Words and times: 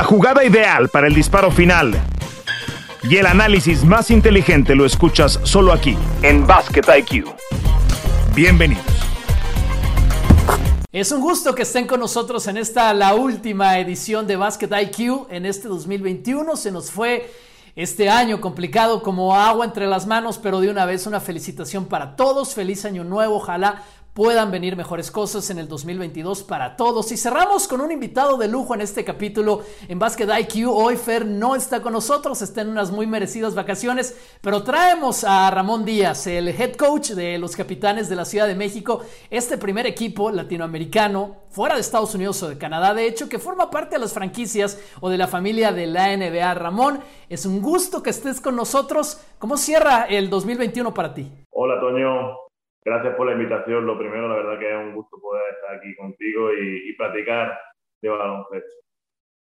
La 0.00 0.06
jugada 0.06 0.42
ideal 0.42 0.88
para 0.88 1.08
el 1.08 1.14
disparo 1.14 1.50
final 1.50 1.92
y 3.02 3.18
el 3.18 3.26
análisis 3.26 3.84
más 3.84 4.10
inteligente 4.10 4.74
lo 4.74 4.86
escuchas 4.86 5.38
solo 5.42 5.74
aquí, 5.74 5.94
en 6.22 6.46
Basket 6.46 6.84
IQ. 7.00 7.26
Bienvenidos. 8.34 8.82
Es 10.90 11.12
un 11.12 11.20
gusto 11.20 11.54
que 11.54 11.64
estén 11.64 11.86
con 11.86 12.00
nosotros 12.00 12.46
en 12.46 12.56
esta, 12.56 12.94
la 12.94 13.12
última 13.12 13.78
edición 13.78 14.26
de 14.26 14.36
Basket 14.36 14.70
IQ 14.74 15.26
en 15.28 15.44
este 15.44 15.68
2021. 15.68 16.56
Se 16.56 16.72
nos 16.72 16.90
fue 16.90 17.30
este 17.76 18.08
año 18.08 18.40
complicado 18.40 19.02
como 19.02 19.36
agua 19.36 19.66
entre 19.66 19.86
las 19.86 20.06
manos, 20.06 20.38
pero 20.38 20.60
de 20.60 20.70
una 20.70 20.86
vez 20.86 21.06
una 21.06 21.20
felicitación 21.20 21.84
para 21.84 22.16
todos. 22.16 22.54
Feliz 22.54 22.86
año 22.86 23.04
nuevo. 23.04 23.36
Ojalá 23.36 23.82
puedan 24.20 24.50
venir 24.50 24.76
mejores 24.76 25.10
cosas 25.10 25.48
en 25.48 25.58
el 25.58 25.66
2022 25.66 26.42
para 26.42 26.76
todos. 26.76 27.10
Y 27.10 27.16
cerramos 27.16 27.66
con 27.66 27.80
un 27.80 27.90
invitado 27.90 28.36
de 28.36 28.48
lujo 28.48 28.74
en 28.74 28.82
este 28.82 29.02
capítulo 29.02 29.62
en 29.88 29.98
Basket 29.98 30.28
IQ. 30.40 30.68
Hoy 30.68 30.98
Fer 30.98 31.24
no 31.24 31.56
está 31.56 31.80
con 31.80 31.94
nosotros, 31.94 32.42
está 32.42 32.60
en 32.60 32.68
unas 32.68 32.90
muy 32.90 33.06
merecidas 33.06 33.54
vacaciones, 33.54 34.14
pero 34.42 34.62
traemos 34.62 35.24
a 35.24 35.50
Ramón 35.50 35.86
Díaz, 35.86 36.26
el 36.26 36.48
head 36.48 36.74
coach 36.74 37.12
de 37.12 37.38
los 37.38 37.56
capitanes 37.56 38.10
de 38.10 38.16
la 38.16 38.26
Ciudad 38.26 38.46
de 38.46 38.54
México, 38.54 39.00
este 39.30 39.56
primer 39.56 39.86
equipo 39.86 40.30
latinoamericano 40.30 41.36
fuera 41.48 41.76
de 41.76 41.80
Estados 41.80 42.14
Unidos 42.14 42.42
o 42.42 42.50
de 42.50 42.58
Canadá, 42.58 42.92
de 42.92 43.06
hecho, 43.06 43.26
que 43.26 43.38
forma 43.38 43.70
parte 43.70 43.94
de 43.94 44.00
las 44.00 44.12
franquicias 44.12 44.78
o 45.00 45.08
de 45.08 45.16
la 45.16 45.28
familia 45.28 45.72
de 45.72 45.86
la 45.86 46.14
NBA. 46.14 46.52
Ramón, 46.52 47.00
es 47.30 47.46
un 47.46 47.62
gusto 47.62 48.02
que 48.02 48.10
estés 48.10 48.42
con 48.42 48.54
nosotros. 48.54 49.18
¿Cómo 49.38 49.56
cierra 49.56 50.04
el 50.04 50.28
2021 50.28 50.92
para 50.92 51.14
ti? 51.14 51.32
Hola, 51.52 51.80
Toño. 51.80 52.49
Gracias 52.82 53.14
por 53.14 53.26
la 53.26 53.32
invitación. 53.32 53.86
Lo 53.86 53.98
primero, 53.98 54.28
la 54.28 54.36
verdad 54.36 54.58
que 54.58 54.70
es 54.70 54.76
un 54.76 54.94
gusto 54.94 55.18
poder 55.20 55.54
estar 55.54 55.76
aquí 55.76 55.94
contigo 55.96 56.52
y, 56.52 56.92
platicar 56.94 57.58
de 58.00 58.08
baloncesto. 58.08 58.82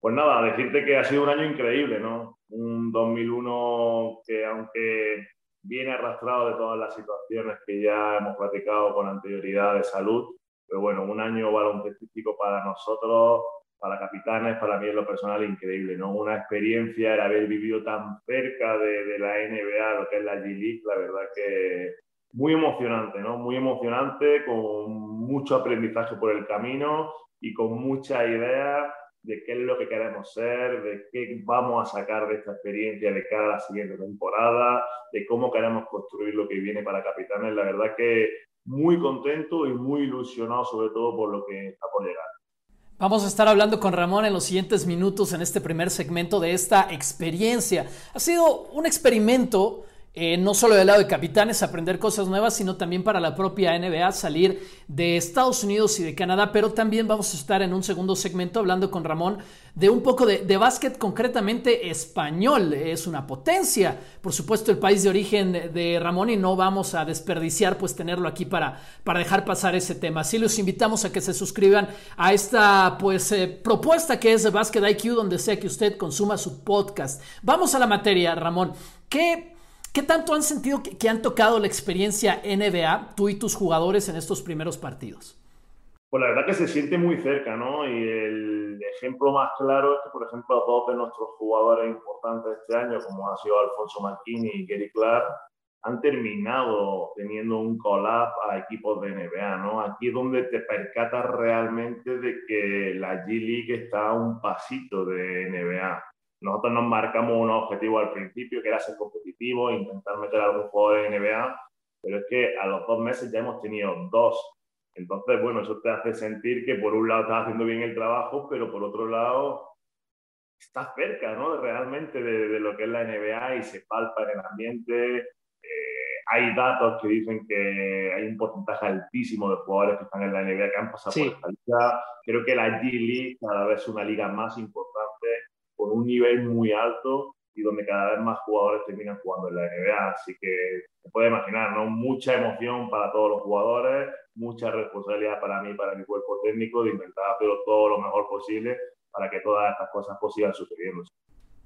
Pues 0.01 0.14
nada, 0.14 0.42
decirte 0.42 0.84
que 0.84 0.96
ha 0.96 1.04
sido 1.04 1.24
un 1.24 1.28
año 1.28 1.45
increíble, 1.45 1.98
¿no? 1.98 2.38
Un 2.51 2.93
2001 2.93 4.20
que 4.26 4.46
aunque 4.46 5.26
viene 5.62 5.93
arrastrado 5.93 6.51
de 6.51 6.54
todas 6.54 6.79
las 6.79 6.95
situaciones 6.95 7.59
que 7.66 7.82
ya 7.82 8.18
hemos 8.18 8.37
platicado 8.37 8.95
con 8.95 9.09
anterioridad 9.09 9.74
de 9.74 9.85
salud, 9.85 10.37
pero 10.66 10.80
bueno, 10.80 11.02
un 11.04 11.20
año 11.20 11.52
baloncestístico 11.52 12.37
para 12.38 12.65
nosotros, 12.65 13.42
para 13.79 13.98
capitanes, 13.98 14.59
para 14.59 14.79
mí 14.79 14.88
en 14.88 14.96
lo 14.96 15.07
personal 15.07 15.45
increíble, 15.45 15.96
¿no? 15.96 16.15
Una 16.15 16.37
experiencia, 16.37 17.15
el 17.15 17.20
haber 17.20 17.46
vivido 17.46 17.82
tan 17.82 18.20
cerca 18.24 18.79
de, 18.79 19.04
de 19.04 19.18
la 19.18 19.37
NBA, 19.37 20.01
lo 20.01 20.09
que 20.09 20.18
es 20.18 20.24
la 20.24 20.37
G-League, 20.37 20.82
la 20.85 20.96
verdad 20.96 21.29
que 21.35 21.95
muy 22.39 22.53
emocionante, 22.53 23.19
¿no? 23.19 23.37
Muy 23.37 23.57
emocionante, 23.57 24.45
con 24.45 24.93
mucho 24.93 25.57
aprendizaje 25.57 26.15
por 26.15 26.31
el 26.31 26.47
camino 26.47 27.13
y 27.41 27.53
con 27.53 27.73
mucha 27.81 28.25
idea 28.25 28.95
de 29.23 29.43
qué 29.45 29.55
es 29.55 29.59
lo 29.59 29.77
que 29.77 29.89
queremos 29.89 30.33
ser, 30.33 30.81
de 30.85 31.07
qué 31.11 31.43
vamos 31.45 31.83
a 31.83 31.99
sacar 31.99 32.29
de 32.29 32.37
esta 32.37 32.53
experiencia 32.53 33.13
de 33.13 33.27
cara 33.27 33.45
a 33.45 33.53
la 33.55 33.59
siguiente 33.59 33.99
temporada, 33.99 34.85
de 35.13 35.27
cómo 35.27 35.51
queremos 35.51 35.87
construir 35.89 36.33
lo 36.37 36.47
que 36.47 36.61
viene 36.61 36.85
para 36.85 37.03
Capitanes. 37.03 37.55
La 37.55 37.65
verdad 37.65 37.97
que 37.97 38.29
muy 38.66 39.01
contento 39.01 39.66
y 39.66 39.75
muy 39.75 40.03
ilusionado 40.03 40.65
sobre 40.65 40.91
todo 40.91 41.16
por 41.16 41.31
lo 41.31 41.45
que 41.45 41.71
está 41.71 41.89
por 41.93 42.07
llegar. 42.07 42.25
Vamos 43.01 43.25
a 43.25 43.27
estar 43.27 43.49
hablando 43.49 43.81
con 43.81 43.93
Ramón 43.93 44.27
en 44.27 44.33
los 44.33 44.45
siguientes 44.45 44.87
minutos 44.87 45.33
en 45.33 45.43
este 45.43 45.61
primer 45.61 45.91
segmento 45.91 46.39
de 46.39 46.53
esta 46.53 46.87
experiencia. 46.93 47.87
Ha 48.15 48.21
sido 48.21 48.69
un 48.69 48.87
experimento 48.87 49.87
eh, 50.21 50.37
no 50.37 50.52
solo 50.52 50.74
del 50.74 50.88
lado 50.88 50.99
de 50.99 51.07
capitanes 51.07 51.63
aprender 51.63 52.01
cosas 52.01 52.27
nuevas, 52.27 52.57
sino 52.57 52.74
también 52.74 53.05
para 53.05 53.21
la 53.21 53.37
propia 53.37 53.79
NBA 53.79 54.11
salir 54.11 54.69
de 54.88 55.16
Estados 55.16 55.63
Unidos 55.63 56.01
y 56.01 56.02
de 56.02 56.16
Canadá, 56.16 56.51
pero 56.51 56.73
también 56.73 57.07
vamos 57.07 57.33
a 57.33 57.37
estar 57.37 57.63
en 57.63 57.73
un 57.73 57.85
segundo 57.85 58.16
segmento 58.16 58.59
hablando 58.59 58.91
con 58.91 59.05
Ramón 59.05 59.38
de 59.77 59.88
un 59.88 60.02
poco 60.02 60.27
de, 60.27 60.57
básquet 60.57 60.99
concretamente 60.99 61.88
español. 61.88 62.73
Es 62.73 63.07
una 63.07 63.29
potencia, 63.29 63.97
por 64.21 64.33
supuesto, 64.33 64.72
el 64.72 64.78
país 64.78 65.05
de 65.05 65.09
origen 65.09 65.53
de 65.53 66.00
Ramón 66.03 66.31
y 66.31 66.37
no 66.37 66.56
vamos 66.56 66.94
a 66.94 67.04
desperdiciar 67.04 67.78
pues 67.78 67.94
tenerlo 67.94 68.26
aquí 68.26 68.44
para, 68.44 68.76
para 69.04 69.21
dejar 69.21 69.44
pasar 69.44 69.76
ese 69.76 69.94
tema. 69.94 70.22
Así 70.22 70.37
los 70.37 70.59
invitamos 70.59 71.04
a 71.04 71.12
que 71.12 71.21
se 71.21 71.32
suscriban 71.32 71.87
a 72.16 72.32
esta 72.32 72.97
pues 72.98 73.31
eh, 73.31 73.47
propuesta 73.47 74.19
que 74.19 74.32
es 74.32 74.50
Basket 74.50 74.82
IQ, 74.84 75.15
donde 75.15 75.38
sea 75.38 75.60
que 75.60 75.69
usted 75.69 75.97
consuma 75.97 76.37
su 76.37 76.65
podcast. 76.65 77.22
Vamos 77.42 77.76
a 77.76 77.78
la 77.78 77.87
materia, 77.87 78.34
Ramón. 78.34 78.72
¿Qué 79.09 79.56
¿Qué 79.98 80.04
tanto 80.04 80.32
han 80.32 80.44
sentido 80.44 80.81
que, 80.81 81.09
han 81.09 81.22
tocado 81.22 81.59
la 81.59 81.66
experiencia 81.66 82.41
NBA, 82.44 83.16
tú 83.16 83.28
y 83.28 83.36
tus 83.36 83.56
jugadores, 83.56 84.09
en 84.09 84.14
estos 84.14 84.41
primeros 84.42 84.78
partidos? 84.78 85.36
Pues 86.09 86.20
la 86.20 86.28
verdad 86.28 86.47
que 86.47 86.54
se 86.54 86.69
siente 86.69 86.97
muy 86.97 87.16
cerca, 87.16 87.56
¿no? 87.56 87.84
Y 87.84 88.09
el 88.09 88.81
ejemplo 88.94 89.32
más 89.32 89.50
claro 89.59 89.94
es 89.94 90.00
que, 90.04 90.10
por 90.10 90.25
ejemplo, 90.28 90.62
dos 90.69 90.86
de 90.86 90.94
nuestros 90.94 91.31
jugadores 91.38 91.91
importantes 91.91 92.59
este 92.60 92.76
año, 92.76 93.00
como 93.09 93.28
ha 93.28 93.36
sido 93.38 93.59
Alfonso 93.59 94.00
McKinney 94.00 94.53
y 94.54 94.66
Gary 94.69 94.88
Clark, 94.92 95.34
han 95.82 96.00
terminado 96.00 97.10
teniendo 97.16 97.59
un 97.59 97.76
collab 97.76 98.28
a 98.48 98.59
equipos 98.59 99.00
de 99.00 99.10
NBA, 99.10 99.56
¿no? 99.56 99.80
Aquí 99.80 100.10
es 100.10 100.15
donde 100.15 100.44
te 100.44 100.60
percatas 100.60 101.28
realmente 101.28 102.19
de 102.19 102.36
que 102.47 102.94
la 102.94 103.26
G-League 103.26 103.75
está 103.75 104.10
a 104.10 104.12
un 104.12 104.41
pasito 104.41 105.04
de 105.06 105.50
NBA. 105.50 106.04
Nosotros 106.41 106.72
nos 106.72 106.84
marcamos 106.84 107.37
un 107.37 107.50
objetivo 107.50 107.99
al 107.99 108.12
principio, 108.12 108.62
que 108.62 108.69
era 108.69 108.78
ser 108.78 108.97
competitivo, 108.97 109.71
intentar 109.71 110.19
meter 110.19 110.41
a 110.41 110.44
algún 110.44 110.69
jugador 110.69 111.03
de 111.03 111.19
NBA, 111.19 111.60
pero 112.03 112.19
es 112.19 112.26
que 112.28 112.56
a 112.59 112.66
los 112.66 112.87
dos 112.87 113.00
meses 113.00 113.32
ya 113.32 113.41
hemos 113.41 113.60
tenido 113.60 113.94
dos. 114.10 114.41
Entonces, 114.94 115.43
bueno, 115.43 115.62
eso 115.62 115.81
te 115.81 115.91
hace 115.91 116.15
sentir 116.15 116.65
que 116.65 116.77
por 116.77 116.94
un 116.94 117.09
lado 117.09 117.22
estás 117.22 117.43
haciendo 117.43 117.65
bien 117.65 117.82
el 117.82 117.94
trabajo, 117.94 118.48
pero 118.48 118.71
por 118.71 118.82
otro 118.84 119.06
lado 119.09 119.69
estás 120.60 120.93
cerca, 120.94 121.34
¿no? 121.34 121.60
Realmente 121.60 122.22
de, 122.22 122.60
lo 122.60 122.77
que 122.77 122.84
es 122.84 122.88
la 122.88 123.04
NBA 123.04 123.56
y 123.56 123.62
se 123.62 123.82
palpa 123.88 124.25
en 124.25 124.38
el 124.38 124.47
ambiente. 124.47 125.16
Eh, 125.19 126.09
hay 126.27 126.54
datos 126.54 127.00
que 127.00 127.09
dicen 127.09 127.47
que 127.47 128.12
hay 128.15 128.27
un 128.27 128.37
porcentaje 128.37 128.87
altísimo 128.87 129.50
de 129.50 129.56
jugadores 129.56 129.98
que 129.98 130.04
están 130.04 130.22
en 130.22 130.32
la 130.32 130.43
NBA 130.43 130.71
que 130.71 130.78
han 130.78 130.91
pasado 130.91 131.15
por 131.15 131.34
esta 131.34 131.48
liga. 131.48 132.04
Creo 132.25 132.44
que 132.44 132.54
la 132.54 132.81
G-League 132.81 133.38
cada 133.41 133.66
vez 133.66 133.82
es 133.82 133.88
una 133.88 134.04
liga 134.04 134.28
más 134.28 134.59
importante 134.59 134.88
un 135.98 136.06
nivel 136.06 136.44
muy 136.44 136.72
alto 136.72 137.34
y 137.54 137.62
donde 137.62 137.84
cada 137.84 138.12
vez 138.12 138.20
más 138.20 138.38
jugadores 138.41 138.82
terminan 138.86 139.19
jugando 139.22 139.48
en 139.48 139.56
la 139.56 139.62
NBA. 139.62 140.10
Así 140.10 140.36
que 140.41 140.82
se 141.03 141.10
puede 141.10 141.28
imaginar, 141.28 141.72
¿no? 141.72 141.86
Mucha 141.86 142.34
emoción 142.34 142.88
para 142.88 143.10
todos 143.10 143.31
los 143.31 143.42
jugadores, 143.42 144.14
mucha 144.34 144.70
responsabilidad 144.70 145.41
para 145.41 145.62
mí, 145.62 145.75
para 145.75 145.94
mi 145.94 146.04
cuerpo 146.04 146.41
técnico, 146.42 146.84
de 146.84 146.91
intentar 146.91 147.32
hacerlo 147.32 147.59
todo 147.64 147.88
lo 147.91 147.98
mejor 147.98 148.28
posible 148.28 148.78
para 149.10 149.28
que 149.28 149.41
todas 149.41 149.72
estas 149.72 149.91
cosas 149.91 150.16
pues 150.20 150.34
sigan 150.34 150.54
sucediendo. 150.54 151.03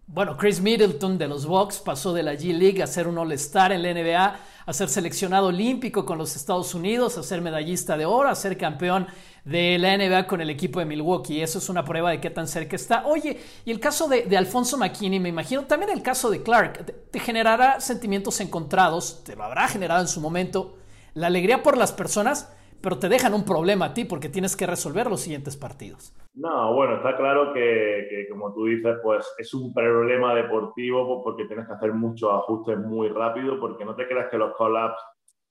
Bueno, 0.07 0.37
Chris 0.37 0.61
Middleton 0.61 1.17
de 1.17 1.29
los 1.29 1.47
Bucks 1.47 1.79
pasó 1.79 2.13
de 2.13 2.23
la 2.23 2.35
G 2.35 2.53
League 2.53 2.83
a 2.83 2.87
ser 2.87 3.07
un 3.09 3.17
All-Star 3.17 3.73
en 3.73 3.83
la 3.83 3.95
NBA, 3.95 4.37
a 4.67 4.73
ser 4.73 4.89
seleccionado 4.89 5.47
olímpico 5.47 6.05
con 6.05 6.19
los 6.19 6.37
Estados 6.37 6.75
Unidos, 6.75 7.17
a 7.17 7.23
ser 7.23 7.41
medallista 7.41 7.97
de 7.97 8.05
oro, 8.05 8.29
a 8.29 8.35
ser 8.35 8.59
campeón 8.59 9.07
de 9.45 9.79
la 9.79 9.97
NBA 9.97 10.27
con 10.27 10.41
el 10.41 10.51
equipo 10.51 10.81
de 10.81 10.87
Milwaukee. 10.87 11.41
Eso 11.41 11.59
es 11.59 11.69
una 11.69 11.85
prueba 11.85 12.11
de 12.11 12.21
qué 12.21 12.31
tan 12.31 12.47
cerca 12.47 12.77
está. 12.77 13.07
Oye, 13.07 13.41
y 13.65 13.71
el 13.71 13.81
caso 13.81 14.09
de, 14.09 14.37
Alfonso 14.37 14.77
McKinney, 14.77 15.21
me 15.21 15.31
imagino, 15.31 15.65
también 15.65 15.91
el 15.91 16.03
caso 16.03 16.31
de 16.31 16.43
Clark, 16.43 17.11
te, 17.11 17.21
generará 17.21 17.81
sentimientos 17.81 18.41
encontrados, 18.41 19.23
te 19.25 19.35
lo 19.35 19.45
habrá 19.45 19.69
generado 19.69 20.03
en 20.03 20.09
su 20.09 20.21
momento, 20.21 20.77
la 21.15 21.29
alegría 21.29 21.63
por 21.63 21.79
las 21.79 21.93
personas, 21.93 22.49
pero 22.83 22.99
te 22.99 23.09
dejan 23.09 23.35
un 23.35 23.45
problema 23.45 23.87
a 23.87 23.95
ti 23.95 24.05
porque 24.05 24.29
tienes 24.29 24.57
que 24.57 24.67
resolver 24.67 25.09
los 25.09 25.21
siguientes 25.21 25.57
partidos. 25.57 26.15
No, 26.35 26.75
bueno, 26.75 26.97
está 26.97 27.17
claro 27.17 27.53
que, 27.53 28.27
como 28.31 28.53
tú 28.53 28.67
dices, 28.67 28.97
pues 29.03 29.27
es 29.39 29.55
un 29.55 29.73
problema 29.73 30.35
deportivo 30.35 31.07
pues, 31.07 31.21
porque 31.25 31.45
tienes 31.47 31.67
que 31.67 31.75
hacer 31.75 31.93
muchos 31.93 32.31
ajustes 32.33 32.79
muy 32.79 33.09
rápido, 33.09 33.61
porque 33.61 33.85
no 33.85 33.95
te 33.95 34.07
creas 34.07 34.29
que 34.31 34.39
los 34.39 34.57
call-ups 34.57 35.01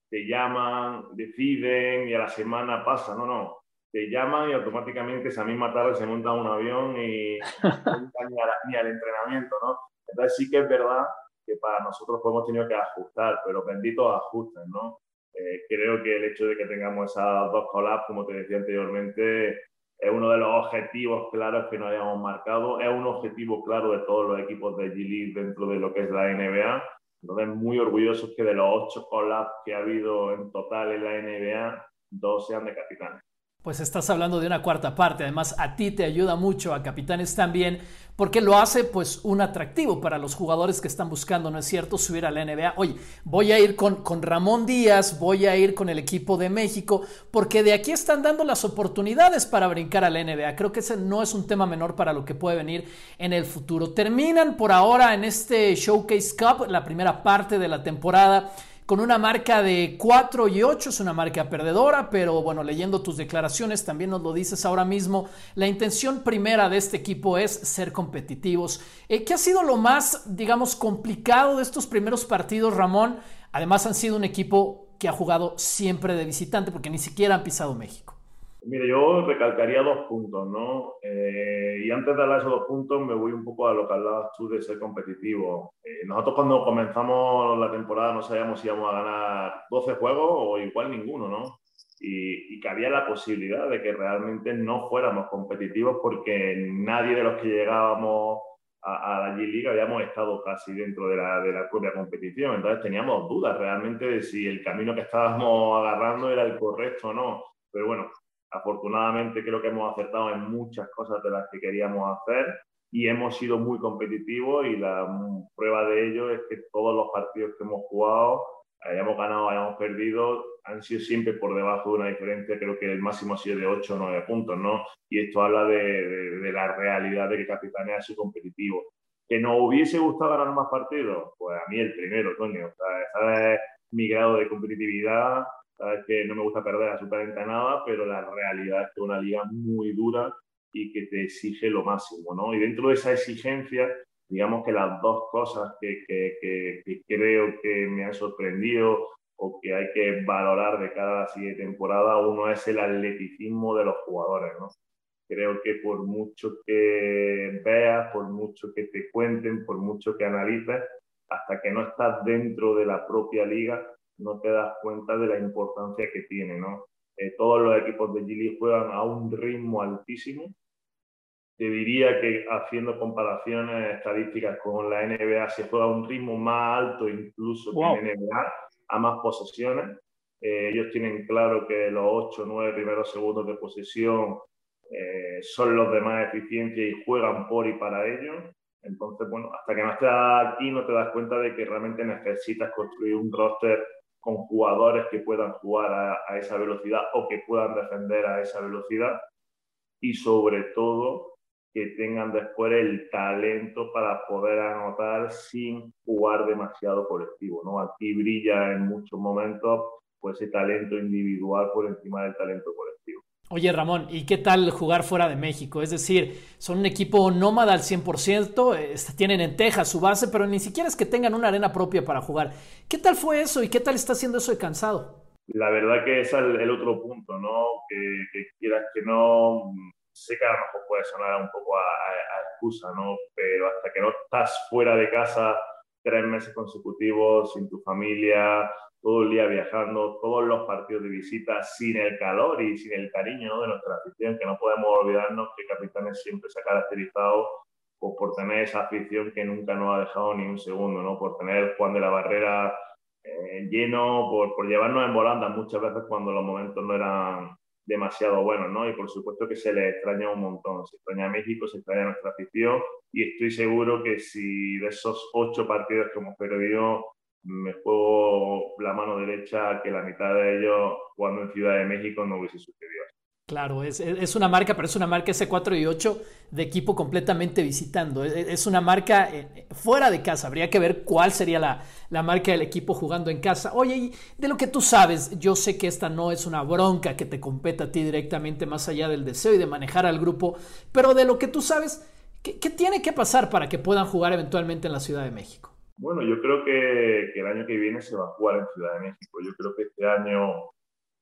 te 0.09 0.27
llaman, 0.27 1.05
deciden 1.13 2.09
y 2.09 2.13
a 2.13 2.19
la 2.19 2.27
semana 2.27 2.83
pasa, 2.83 3.15
no, 3.15 3.25
no 3.25 3.61
te 3.91 4.09
llaman 4.09 4.49
y 4.49 4.53
automáticamente 4.53 5.27
esa 5.27 5.43
misma 5.43 5.73
tarde 5.73 5.95
se 5.95 6.05
monta 6.05 6.31
un 6.31 6.47
avión 6.47 6.95
y 6.97 7.37
ni, 7.37 8.75
al 8.75 8.87
entrenamiento, 8.87 9.55
¿no? 9.61 9.77
Entonces 10.07 10.37
sí 10.37 10.49
que 10.49 10.59
es 10.59 10.69
verdad 10.69 11.05
que 11.45 11.57
para 11.57 11.83
nosotros 11.83 12.21
hemos 12.23 12.45
tenido 12.45 12.67
que 12.67 12.75
ajustar, 12.75 13.39
pero 13.45 13.65
benditos 13.65 14.15
ajustes, 14.15 14.63
¿no? 14.67 14.99
Eh, 15.33 15.61
creo 15.69 16.03
que 16.03 16.17
el 16.17 16.23
hecho 16.25 16.45
de 16.47 16.57
que 16.57 16.65
tengamos 16.65 17.11
esas 17.11 17.51
dos 17.51 17.67
collabs, 17.71 18.05
como 18.07 18.25
te 18.25 18.33
decía 18.33 18.57
anteriormente, 18.57 19.49
es 20.01 20.11
uno 20.11 20.29
de 20.31 20.37
los 20.39 20.65
objetivos 20.65 21.29
claros 21.31 21.67
que 21.69 21.77
nos 21.77 21.89
habíamos 21.89 22.19
marcado, 22.19 22.79
es 22.81 22.89
un 22.89 23.05
objetivo 23.05 23.63
claro 23.63 23.91
de 23.91 23.99
todos 23.99 24.29
los 24.29 24.39
equipos 24.39 24.75
de 24.77 24.91
G-League 24.91 25.33
dentro 25.35 25.67
de 25.67 25.77
lo 25.77 25.93
que 25.93 26.01
es 26.01 26.09
la 26.09 26.33
NBA. 26.33 26.83
Entonces, 27.21 27.47
muy 27.49 27.77
orgullosos 27.77 28.33
que 28.35 28.43
de 28.43 28.55
los 28.55 28.67
ocho 28.67 29.05
collabs 29.07 29.51
que 29.63 29.75
ha 29.75 29.77
habido 29.77 30.33
en 30.33 30.51
total 30.51 30.91
en 30.93 31.03
la 31.03 31.21
NBA, 31.21 31.85
dos 32.09 32.47
sean 32.47 32.65
de 32.65 32.73
capitanes. 32.73 33.21
Pues 33.63 33.79
estás 33.79 34.09
hablando 34.09 34.39
de 34.39 34.47
una 34.47 34.63
cuarta 34.63 34.95
parte, 34.95 35.21
además 35.21 35.53
a 35.59 35.75
ti 35.75 35.91
te 35.91 36.03
ayuda 36.03 36.35
mucho, 36.35 36.73
a 36.73 36.81
Capitanes 36.81 37.35
también, 37.35 37.79
porque 38.15 38.41
lo 38.41 38.57
hace 38.57 38.83
pues 38.83 39.19
un 39.21 39.39
atractivo 39.39 40.01
para 40.01 40.17
los 40.17 40.33
jugadores 40.33 40.81
que 40.81 40.87
están 40.87 41.11
buscando, 41.11 41.51
¿no 41.51 41.59
es 41.59 41.65
cierto?, 41.65 41.99
subir 41.99 42.25
a 42.25 42.31
la 42.31 42.43
NBA. 42.43 42.73
Oye, 42.77 42.95
voy 43.23 43.51
a 43.51 43.59
ir 43.59 43.75
con, 43.75 43.97
con 43.97 44.23
Ramón 44.23 44.65
Díaz, 44.65 45.19
voy 45.19 45.45
a 45.45 45.55
ir 45.55 45.75
con 45.75 45.89
el 45.89 45.99
equipo 45.99 46.37
de 46.37 46.49
México, 46.49 47.03
porque 47.29 47.61
de 47.61 47.73
aquí 47.73 47.91
están 47.91 48.23
dando 48.23 48.43
las 48.43 48.65
oportunidades 48.65 49.45
para 49.45 49.67
brincar 49.67 50.03
a 50.05 50.09
la 50.09 50.23
NBA. 50.23 50.55
Creo 50.55 50.71
que 50.71 50.79
ese 50.79 50.97
no 50.97 51.21
es 51.21 51.35
un 51.35 51.45
tema 51.45 51.67
menor 51.67 51.95
para 51.95 52.13
lo 52.13 52.25
que 52.25 52.33
puede 52.33 52.57
venir 52.57 52.85
en 53.19 53.31
el 53.31 53.45
futuro. 53.45 53.91
Terminan 53.91 54.57
por 54.57 54.71
ahora 54.71 55.13
en 55.13 55.23
este 55.23 55.75
Showcase 55.75 56.35
Cup, 56.35 56.65
la 56.67 56.83
primera 56.83 57.21
parte 57.21 57.59
de 57.59 57.67
la 57.67 57.83
temporada 57.83 58.51
con 58.91 58.99
una 58.99 59.17
marca 59.17 59.63
de 59.63 59.95
4 59.97 60.49
y 60.49 60.63
8, 60.63 60.89
es 60.89 60.99
una 60.99 61.13
marca 61.13 61.49
perdedora, 61.49 62.09
pero 62.09 62.41
bueno, 62.41 62.61
leyendo 62.61 63.01
tus 63.01 63.15
declaraciones 63.15 63.85
también 63.85 64.09
nos 64.09 64.21
lo 64.21 64.33
dices 64.33 64.65
ahora 64.65 64.83
mismo, 64.83 65.29
la 65.55 65.65
intención 65.67 66.23
primera 66.25 66.67
de 66.67 66.75
este 66.75 66.97
equipo 66.97 67.37
es 67.37 67.53
ser 67.53 67.93
competitivos. 67.93 68.81
Eh, 69.07 69.23
¿Qué 69.23 69.33
ha 69.33 69.37
sido 69.37 69.63
lo 69.63 69.77
más, 69.77 70.35
digamos, 70.35 70.75
complicado 70.75 71.55
de 71.55 71.63
estos 71.63 71.87
primeros 71.87 72.25
partidos, 72.25 72.75
Ramón? 72.75 73.21
Además 73.53 73.85
han 73.85 73.95
sido 73.95 74.17
un 74.17 74.25
equipo 74.25 74.89
que 74.99 75.07
ha 75.07 75.13
jugado 75.13 75.53
siempre 75.57 76.13
de 76.13 76.25
visitante 76.25 76.73
porque 76.73 76.89
ni 76.89 76.99
siquiera 76.99 77.35
han 77.35 77.43
pisado 77.43 77.73
México. 77.73 78.20
Mire, 78.63 78.87
yo 78.87 79.25
recalcaría 79.25 79.81
dos 79.81 80.05
puntos, 80.07 80.47
¿no? 80.47 80.93
Eh, 81.01 81.81
y 81.83 81.89
antes 81.89 82.15
de 82.15 82.21
hablar 82.21 82.37
de 82.37 82.47
esos 82.47 82.59
dos 82.59 82.67
puntos, 82.67 83.01
me 83.01 83.15
voy 83.15 83.31
un 83.31 83.43
poco 83.43 83.67
a 83.67 83.73
lo 83.73 83.87
que 83.87 83.93
hablabas 83.95 84.31
tú 84.37 84.47
de 84.49 84.61
ser 84.61 84.77
competitivo. 84.77 85.73
Eh, 85.83 86.05
nosotros 86.05 86.35
cuando 86.35 86.63
comenzamos 86.63 87.57
la 87.57 87.71
temporada 87.71 88.13
no 88.13 88.21
sabíamos 88.21 88.59
si 88.59 88.67
íbamos 88.67 88.93
a 88.93 89.01
ganar 89.01 89.53
12 89.69 89.95
juegos 89.95 90.29
o 90.29 90.59
igual 90.59 90.91
ninguno, 90.91 91.27
¿no? 91.27 91.57
Y, 91.99 92.59
que 92.59 92.69
había 92.69 92.89
la 92.91 93.07
posibilidad 93.07 93.67
de 93.67 93.81
que 93.81 93.93
realmente 93.93 94.53
no 94.53 94.87
fuéramos 94.89 95.27
competitivos 95.29 95.97
porque 96.01 96.55
nadie 96.71 97.15
de 97.15 97.23
los 97.23 97.41
que 97.41 97.47
llegábamos 97.47 98.41
a, 98.83 99.27
la 99.27 99.35
G-League 99.35 99.67
habíamos 99.69 100.03
estado 100.03 100.43
casi 100.43 100.73
dentro 100.73 101.07
de 101.07 101.15
la, 101.15 101.41
de 101.41 101.51
la 101.51 101.69
propia 101.69 101.93
competición. 101.93 102.55
Entonces 102.55 102.83
teníamos 102.83 103.27
dudas 103.27 103.57
realmente 103.57 104.05
de 104.05 104.21
si 104.21 104.47
el 104.47 104.63
camino 104.63 104.93
que 104.93 105.01
estábamos 105.01 105.79
agarrando 105.79 106.29
era 106.31 106.43
el 106.43 106.59
correcto 106.59 107.09
o 107.09 107.13
no. 107.13 107.43
Pero 107.71 107.87
bueno, 107.87 108.11
Afortunadamente 108.51 109.43
creo 109.43 109.61
que 109.61 109.69
hemos 109.69 109.91
acertado 109.91 110.33
en 110.33 110.51
muchas 110.51 110.89
cosas 110.91 111.23
de 111.23 111.31
las 111.31 111.47
que 111.51 111.59
queríamos 111.59 112.17
hacer 112.17 112.45
y 112.91 113.07
hemos 113.07 113.37
sido 113.37 113.57
muy 113.57 113.79
competitivos 113.79 114.65
y 114.67 114.75
la 114.75 115.07
prueba 115.55 115.85
de 115.85 116.09
ello 116.09 116.29
es 116.29 116.41
que 116.49 116.57
todos 116.71 116.93
los 116.93 117.07
partidos 117.13 117.55
que 117.57 117.63
hemos 117.63 117.81
jugado, 117.87 118.43
hayamos 118.81 119.17
ganado, 119.17 119.49
hayamos 119.49 119.77
perdido, 119.77 120.43
han 120.65 120.83
sido 120.83 120.99
siempre 120.99 121.33
por 121.33 121.55
debajo 121.55 121.91
de 121.91 121.99
una 121.99 122.09
diferencia, 122.09 122.59
creo 122.59 122.77
que 122.77 122.91
el 122.91 122.99
máximo 122.99 123.35
ha 123.35 123.37
sido 123.37 123.57
de 123.57 123.65
8 123.65 123.95
o 123.95 123.97
9 123.97 124.23
puntos, 124.27 124.57
¿no? 124.57 124.83
Y 125.09 125.19
esto 125.19 125.41
habla 125.41 125.63
de, 125.65 126.51
la 126.51 126.75
realidad 126.75 127.29
de 127.29 127.37
que 127.37 127.47
Capitania 127.47 127.97
ha 127.97 128.01
sido 128.01 128.23
competitivo. 128.23 128.83
¿Que 129.29 129.39
nos 129.39 129.57
hubiese 129.61 129.97
gustado 129.97 130.31
ganar 130.31 130.53
más 130.53 130.67
partidos? 130.69 131.31
Pues 131.37 131.57
a 131.57 131.69
mí 131.69 131.79
el 131.79 131.93
primero, 131.93 132.35
Toño. 132.35 132.67
O 132.67 132.71
sea, 132.75 133.53
es 133.53 133.59
mi 133.91 134.09
grado 134.09 134.35
de 134.35 134.49
competitividad 134.49 135.45
Sabes 135.81 136.05
que 136.05 136.25
no 136.25 136.35
me 136.35 136.43
gusta 136.43 136.63
perder 136.63 136.89
absolutamente 136.89 137.43
nada, 137.43 137.83
pero 137.83 138.05
la 138.05 138.21
realidad 138.29 138.83
es 138.83 138.87
que 138.89 139.01
es 139.01 139.03
una 139.03 139.19
liga 139.19 139.41
muy 139.51 139.93
dura 139.93 140.31
y 140.71 140.93
que 140.93 141.07
te 141.07 141.23
exige 141.23 141.71
lo 141.71 141.83
máximo, 141.83 142.35
¿no? 142.35 142.53
Y 142.53 142.59
dentro 142.59 142.89
de 142.89 142.93
esa 142.93 143.13
exigencia, 143.13 143.89
digamos 144.29 144.63
que 144.63 144.73
las 144.73 145.01
dos 145.01 145.23
cosas 145.31 145.73
que, 145.81 146.03
que, 146.07 146.83
que, 146.85 147.01
creo 147.07 147.59
que 147.63 147.87
me 147.87 148.05
han 148.05 148.13
sorprendido 148.13 149.07
o 149.37 149.59
que 149.59 149.73
hay 149.73 149.87
que 149.95 150.21
valorar 150.23 150.79
de 150.79 150.93
cada 150.93 151.27
siguiente 151.29 151.63
temporada, 151.63 152.27
uno 152.27 152.51
es 152.51 152.67
el 152.67 152.77
atleticismo 152.77 153.75
de 153.75 153.85
los 153.85 153.95
jugadores, 154.05 154.51
¿no? 154.59 154.69
Creo 155.27 155.63
que 155.63 155.75
por 155.83 156.05
mucho 156.05 156.57
que 156.63 157.59
veas, 157.65 158.13
por 158.13 158.29
mucho 158.29 158.71
que 158.75 158.83
te 158.83 159.09
cuenten, 159.09 159.65
por 159.65 159.79
mucho 159.79 160.15
que 160.15 160.25
analices, 160.25 160.83
hasta 161.27 161.59
que 161.59 161.71
no 161.71 161.87
estás 161.87 162.23
dentro 162.23 162.75
de 162.75 162.85
la 162.85 163.07
propia 163.07 163.47
liga, 163.47 163.83
no 164.17 164.39
te 164.39 164.49
das 164.49 164.75
cuenta 164.81 165.17
de 165.17 165.27
la 165.27 165.39
importancia 165.39 166.09
que 166.11 166.21
tiene, 166.23 166.57
¿no? 166.57 166.85
Eh, 167.17 167.33
todos 167.37 167.61
los 167.61 167.81
equipos 167.81 168.13
de 168.13 168.25
Gili 168.25 168.57
juegan 168.57 168.91
a 168.91 169.03
un 169.03 169.31
ritmo 169.31 169.81
altísimo. 169.81 170.53
Te 171.57 171.69
diría 171.69 172.19
que 172.19 172.45
haciendo 172.49 172.97
comparaciones 172.97 173.97
estadísticas 173.97 174.57
con 174.63 174.89
la 174.89 175.05
NBA, 175.05 175.49
se 175.49 175.67
juega 175.67 175.85
a 175.85 175.89
un 175.89 176.07
ritmo 176.07 176.37
más 176.37 176.79
alto 176.79 177.07
incluso 177.07 177.71
que 177.71 177.99
en 177.99 178.19
NBA, 178.19 178.53
a 178.87 178.99
más 178.99 179.19
posesiones. 179.21 179.97
Eh, 180.41 180.69
ellos 180.69 180.91
tienen 180.91 181.27
claro 181.27 181.67
que 181.67 181.91
los 181.91 182.03
8 182.03 182.43
o 182.43 182.45
9 182.45 182.73
primeros 182.73 183.11
segundos 183.11 183.45
de 183.45 183.53
posesión 183.55 184.39
eh, 184.89 185.39
son 185.41 185.75
los 185.75 185.91
de 185.91 186.01
más 186.01 186.33
eficiencia 186.33 186.83
y 186.83 187.03
juegan 187.05 187.47
por 187.47 187.67
y 187.67 187.73
para 187.73 188.07
ellos. 188.07 188.43
Entonces, 188.81 189.29
bueno, 189.29 189.51
hasta 189.53 189.75
que 189.75 189.83
no 189.83 189.91
estés 189.91 190.09
aquí 190.11 190.71
no 190.71 190.85
te 190.85 190.93
das 190.93 191.11
cuenta 191.11 191.37
de 191.37 191.55
que 191.55 191.65
realmente 191.65 192.03
necesitas 192.03 192.71
construir 192.73 193.15
un 193.15 193.31
roster 193.31 193.85
con 194.21 194.37
jugadores 194.37 195.07
que 195.11 195.19
puedan 195.19 195.51
jugar 195.53 195.91
a, 196.27 196.37
esa 196.37 196.57
velocidad 196.57 197.01
o 197.13 197.27
que 197.27 197.43
puedan 197.45 197.75
defender 197.75 198.25
a 198.25 198.41
esa 198.41 198.61
velocidad 198.61 199.19
y 199.99 200.13
sobre 200.13 200.63
todo 200.75 201.31
que 201.73 201.87
tengan 201.97 202.31
después 202.31 202.73
el 202.73 203.09
talento 203.09 203.91
para 203.91 204.25
poder 204.27 204.59
anotar 204.59 205.31
sin 205.31 205.93
jugar 206.05 206.45
demasiado 206.45 207.07
colectivo. 207.07 207.61
¿no? 207.63 207.79
Aquí 207.79 208.13
brilla 208.13 208.73
en 208.73 208.87
muchos 208.87 209.19
momentos 209.19 209.81
pues, 210.19 210.39
ese 210.39 210.51
talento 210.51 210.97
individual 210.97 211.71
por 211.73 211.87
encima 211.87 212.23
del 212.23 212.35
talento 212.35 212.73
colectivo. 212.75 212.90
Oye 213.53 213.69
Ramón, 213.73 214.07
¿y 214.09 214.25
qué 214.25 214.37
tal 214.37 214.69
jugar 214.71 215.03
fuera 215.03 215.27
de 215.27 215.35
México? 215.35 215.81
Es 215.81 215.89
decir, 215.89 216.39
son 216.57 216.79
un 216.79 216.85
equipo 216.85 217.31
nómada 217.31 217.73
al 217.73 217.81
100%, 217.81 218.77
este, 218.77 219.13
tienen 219.13 219.41
en 219.41 219.57
Texas 219.57 219.89
su 219.89 219.99
base, 219.99 220.29
pero 220.29 220.47
ni 220.47 220.57
siquiera 220.57 220.87
es 220.87 220.95
que 220.95 221.05
tengan 221.05 221.33
una 221.33 221.49
arena 221.49 221.73
propia 221.73 222.05
para 222.05 222.21
jugar. 222.21 222.51
¿Qué 222.87 222.97
tal 222.97 223.17
fue 223.17 223.41
eso 223.41 223.61
y 223.61 223.67
qué 223.67 223.81
tal 223.81 223.95
está 223.95 224.13
haciendo 224.13 224.37
eso 224.37 224.53
de 224.53 224.57
cansado? 224.57 225.25
La 225.47 225.69
verdad 225.69 226.05
que 226.05 226.21
es 226.21 226.31
el, 226.31 226.69
otro 226.71 227.01
punto, 227.01 227.37
¿no? 227.39 227.65
Que, 227.89 228.45
quieras 228.57 228.85
que 228.93 229.01
no, 229.01 229.73
sé 230.13 230.37
que 230.37 230.45
a 230.45 230.53
lo 230.53 230.57
mejor 230.59 230.81
puede 230.87 231.03
sonar 231.03 231.41
un 231.41 231.51
poco 231.51 231.77
a, 231.77 231.81
excusa, 232.53 232.87
¿no? 232.95 233.17
Pero 233.35 233.67
hasta 233.67 233.91
que 233.91 233.99
no 233.99 234.11
estás 234.11 234.67
fuera 234.69 234.95
de 234.95 235.09
casa 235.09 235.59
tres 236.01 236.23
meses 236.23 236.53
consecutivos, 236.53 237.51
sin 237.51 237.69
tu 237.69 237.81
familia, 237.81 238.71
todo 239.01 239.23
el 239.23 239.31
día 239.31 239.47
viajando, 239.47 240.19
todos 240.21 240.45
los 240.45 240.65
partidos 240.67 241.03
de 241.03 241.09
visita, 241.09 241.63
sin 241.63 241.97
el 241.97 242.17
calor 242.19 242.61
y 242.61 242.77
sin 242.77 242.93
el 242.93 243.11
cariño 243.11 243.61
de 243.61 243.67
nuestra 243.67 243.95
afición, 243.95 244.37
que 244.37 244.45
no 244.45 244.57
podemos 244.59 244.85
olvidarnos 245.01 245.49
que 245.57 245.65
Capitanes 245.65 246.21
siempre 246.21 246.49
se 246.49 246.59
ha 246.59 246.63
caracterizado 246.63 247.47
pues, 247.99 248.13
por 248.17 248.35
tener 248.35 248.63
esa 248.63 248.81
afición 248.81 249.31
que 249.31 249.43
nunca 249.43 249.73
nos 249.73 249.95
ha 249.95 249.99
dejado 250.01 250.35
ni 250.35 250.45
un 250.45 250.59
segundo, 250.59 251.01
¿no? 251.01 251.17
por 251.17 251.37
tener 251.37 251.75
Juan 251.77 251.93
de 251.93 251.99
la 251.99 252.09
Barrera 252.09 252.77
eh, 253.23 253.67
lleno, 253.69 254.27
por, 254.29 254.55
por, 254.55 254.67
llevarnos 254.67 255.05
en 255.05 255.13
volanda 255.13 255.49
muchas 255.49 255.81
veces 255.81 256.03
cuando 256.07 256.31
los 256.31 256.43
momentos 256.43 256.83
no 256.83 256.95
eran 256.95 257.55
demasiado 257.85 258.41
buenos, 258.43 258.71
¿no? 258.71 258.87
Y 258.87 258.93
por 258.93 259.09
supuesto 259.09 259.47
que 259.47 259.55
se 259.55 259.73
le 259.73 259.89
extraña 259.89 260.31
un 260.31 260.39
montón, 260.39 260.85
se 260.85 260.95
extraña 260.95 261.25
a 261.25 261.29
México, 261.29 261.67
se 261.67 261.77
extraña 261.77 262.03
a 262.03 262.05
nuestra 262.05 262.31
afición 262.31 262.81
y 263.11 263.31
estoy 263.31 263.51
seguro 263.51 264.01
que 264.01 264.19
si 264.19 264.77
de 264.77 264.87
esos 264.87 265.29
ocho 265.33 265.67
partidos 265.67 266.09
que 266.11 266.19
hemos 266.19 266.35
perdido 266.37 267.03
me 267.43 267.73
juego 267.83 268.75
la 268.79 268.93
mano 268.93 269.17
derecha 269.17 269.81
que 269.83 269.91
la 269.91 270.03
mitad 270.03 270.33
de 270.33 270.59
ellos 270.59 270.93
jugando 271.15 271.43
en 271.43 271.53
Ciudad 271.53 271.77
de 271.77 271.85
México 271.85 272.25
no 272.25 272.37
hubiese 272.37 272.59
sucedido. 272.59 273.03
Claro, 273.51 273.83
es, 273.83 273.99
es, 273.99 274.35
una 274.37 274.47
marca, 274.47 274.75
pero 274.75 274.85
es 274.85 274.95
una 274.95 275.07
marca 275.07 275.33
S4 275.33 275.77
y 275.77 275.85
8 275.85 276.21
de 276.51 276.63
equipo 276.63 276.95
completamente 276.95 277.61
visitando. 277.63 278.23
Es, 278.23 278.65
una 278.65 278.79
marca 278.79 279.29
eh, 279.29 279.67
fuera 279.71 280.09
de 280.09 280.21
casa. 280.21 280.47
Habría 280.47 280.69
que 280.69 280.79
ver 280.79 281.03
cuál 281.03 281.33
sería 281.33 281.59
la, 281.59 281.83
la, 282.11 282.23
marca 282.23 282.51
del 282.51 282.61
equipo 282.61 282.93
jugando 282.93 283.29
en 283.29 283.41
casa. 283.41 283.73
Oye, 283.73 284.11
de 284.37 284.47
lo 284.47 284.55
que 284.55 284.67
tú 284.67 284.79
sabes, 284.79 285.37
yo 285.37 285.57
sé 285.57 285.77
que 285.77 285.87
esta 285.87 286.07
no 286.07 286.31
es 286.31 286.45
una 286.45 286.63
bronca 286.63 287.17
que 287.17 287.25
te 287.25 287.41
competa 287.41 287.85
a 287.85 287.91
ti 287.91 288.03
directamente 288.03 288.65
más 288.65 288.87
allá 288.87 289.09
del 289.09 289.25
deseo 289.25 289.53
y 289.53 289.57
de 289.57 289.67
manejar 289.67 290.05
al 290.05 290.19
grupo, 290.19 290.55
pero 290.93 291.13
de 291.13 291.25
lo 291.25 291.37
que 291.37 291.49
tú 291.49 291.61
sabes, 291.61 292.09
¿qué, 292.41 292.57
qué 292.57 292.69
tiene 292.69 293.01
que 293.01 293.11
pasar 293.11 293.49
para 293.49 293.67
que 293.67 293.79
puedan 293.79 294.05
jugar 294.05 294.31
eventualmente 294.31 294.87
en 294.87 294.93
la 294.93 295.01
Ciudad 295.01 295.25
de 295.25 295.31
México? 295.31 295.70
Bueno, 296.01 296.23
yo 296.23 296.41
creo 296.41 296.65
que, 296.65 297.31
el 297.39 297.45
año 297.45 297.65
que 297.67 297.77
viene 297.77 298.01
se 298.01 298.15
va 298.15 298.23
a 298.25 298.33
jugar 298.33 298.57
en 298.57 298.67
Ciudad 298.73 298.93
de 298.95 298.99
México. 299.01 299.37
Yo 299.45 299.53
creo 299.53 299.75
que 299.75 299.83
este 299.83 300.07
año 300.07 300.71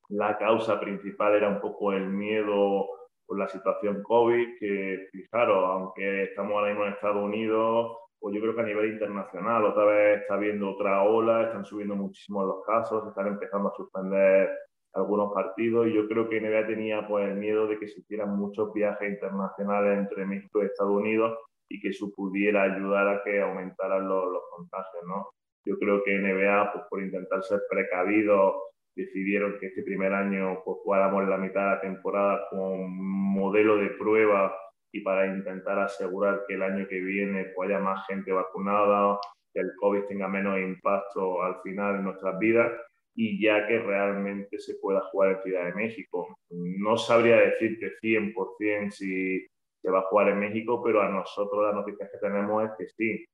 la 0.07 0.37
causa 0.37 0.79
principal 0.79 1.35
era 1.35 1.49
un 1.49 1.59
poco 1.59 1.91
el 1.91 2.07
miedo 2.07 2.87
por 3.25 3.37
la 3.37 3.49
situación 3.49 4.01
COVID, 4.03 4.57
que 4.57 5.09
fijaros, 5.11 5.57
aunque 5.65 6.23
estamos 6.23 6.53
ahora 6.53 6.69
mismo 6.69 6.85
en 6.85 6.93
Estados 6.93 7.21
Unidos, 7.21 7.97
pues 8.19 8.33
yo 8.33 8.41
creo 8.41 8.55
que 8.55 8.61
a 8.61 8.65
nivel 8.65 8.93
internacional 8.93 9.65
otra 9.65 9.83
vez 9.83 10.21
está 10.21 10.35
habiendo 10.35 10.71
otra 10.71 11.03
ola, 11.03 11.43
están 11.43 11.65
subiendo 11.65 11.95
muchísimo 11.97 12.45
los 12.45 12.63
casos, 12.65 13.05
están 13.05 13.27
empezando 13.27 13.69
a 13.69 13.75
suspender 13.75 14.49
algunos 14.93 15.33
partidos 15.33 15.87
y 15.87 15.93
yo 15.93 16.07
creo 16.07 16.29
que 16.29 16.39
NBA 16.39 16.67
tenía 16.67 17.05
pues 17.05 17.27
el 17.27 17.35
miedo 17.35 17.67
de 17.67 17.77
que 17.79 17.87
se 17.89 17.99
hicieran 17.99 18.37
muchos 18.37 18.73
viajes 18.73 19.09
internacionales 19.09 19.99
entre 19.99 20.25
México 20.25 20.63
y 20.63 20.67
Estados 20.67 20.93
Unidos 20.93 21.37
y 21.69 21.79
que 21.79 21.89
eso 21.89 22.11
pudiera 22.15 22.63
ayudar 22.63 23.07
a 23.07 23.23
que 23.23 23.41
aumentaran 23.41 24.07
los, 24.07 24.31
los 24.31 24.43
contagios, 24.49 25.03
¿no? 25.07 25.29
Yo 25.65 25.77
creo 25.77 26.03
que 26.03 26.17
NBA, 26.17 26.73
pues 26.73 26.85
por 26.89 27.01
intentar 27.01 27.43
ser 27.43 27.61
precavido, 27.69 28.69
decidieron 28.95 29.57
que 29.59 29.67
este 29.67 29.83
primer 29.83 30.13
año 30.13 30.61
pues, 30.65 30.77
jugáramos 30.83 31.27
la 31.27 31.37
mitad 31.37 31.61
de 31.61 31.75
la 31.75 31.81
temporada 31.81 32.47
con 32.49 32.91
modelo 32.91 33.77
de 33.77 33.89
prueba 33.91 34.55
y 34.91 35.01
para 35.01 35.27
intentar 35.27 35.79
asegurar 35.79 36.43
que 36.47 36.55
el 36.55 36.63
año 36.63 36.87
que 36.87 36.99
viene 36.99 37.51
pues, 37.55 37.69
haya 37.69 37.79
más 37.79 38.05
gente 38.07 38.31
vacunada, 38.31 39.19
que 39.53 39.61
el 39.61 39.71
COVID 39.79 40.05
tenga 40.05 40.27
menos 40.27 40.59
impacto 40.59 41.43
al 41.43 41.61
final 41.61 41.95
en 41.95 42.03
nuestras 42.05 42.37
vidas 42.39 42.71
y 43.15 43.41
ya 43.41 43.67
que 43.67 43.79
realmente 43.79 44.59
se 44.59 44.75
pueda 44.75 45.01
jugar 45.11 45.31
en 45.31 45.43
Ciudad 45.43 45.65
de 45.65 45.73
México. 45.73 46.37
No 46.49 46.97
sabría 46.97 47.37
decirte 47.37 47.93
100% 48.01 48.91
si 48.91 49.45
se 49.81 49.89
va 49.89 49.99
a 49.99 50.09
jugar 50.09 50.29
en 50.29 50.39
México, 50.39 50.81
pero 50.83 51.01
a 51.01 51.09
nosotros 51.09 51.63
las 51.63 51.73
noticias 51.73 52.09
que 52.11 52.17
tenemos 52.17 52.63
es 52.63 52.71
que 52.77 52.87
sí. 52.89 53.25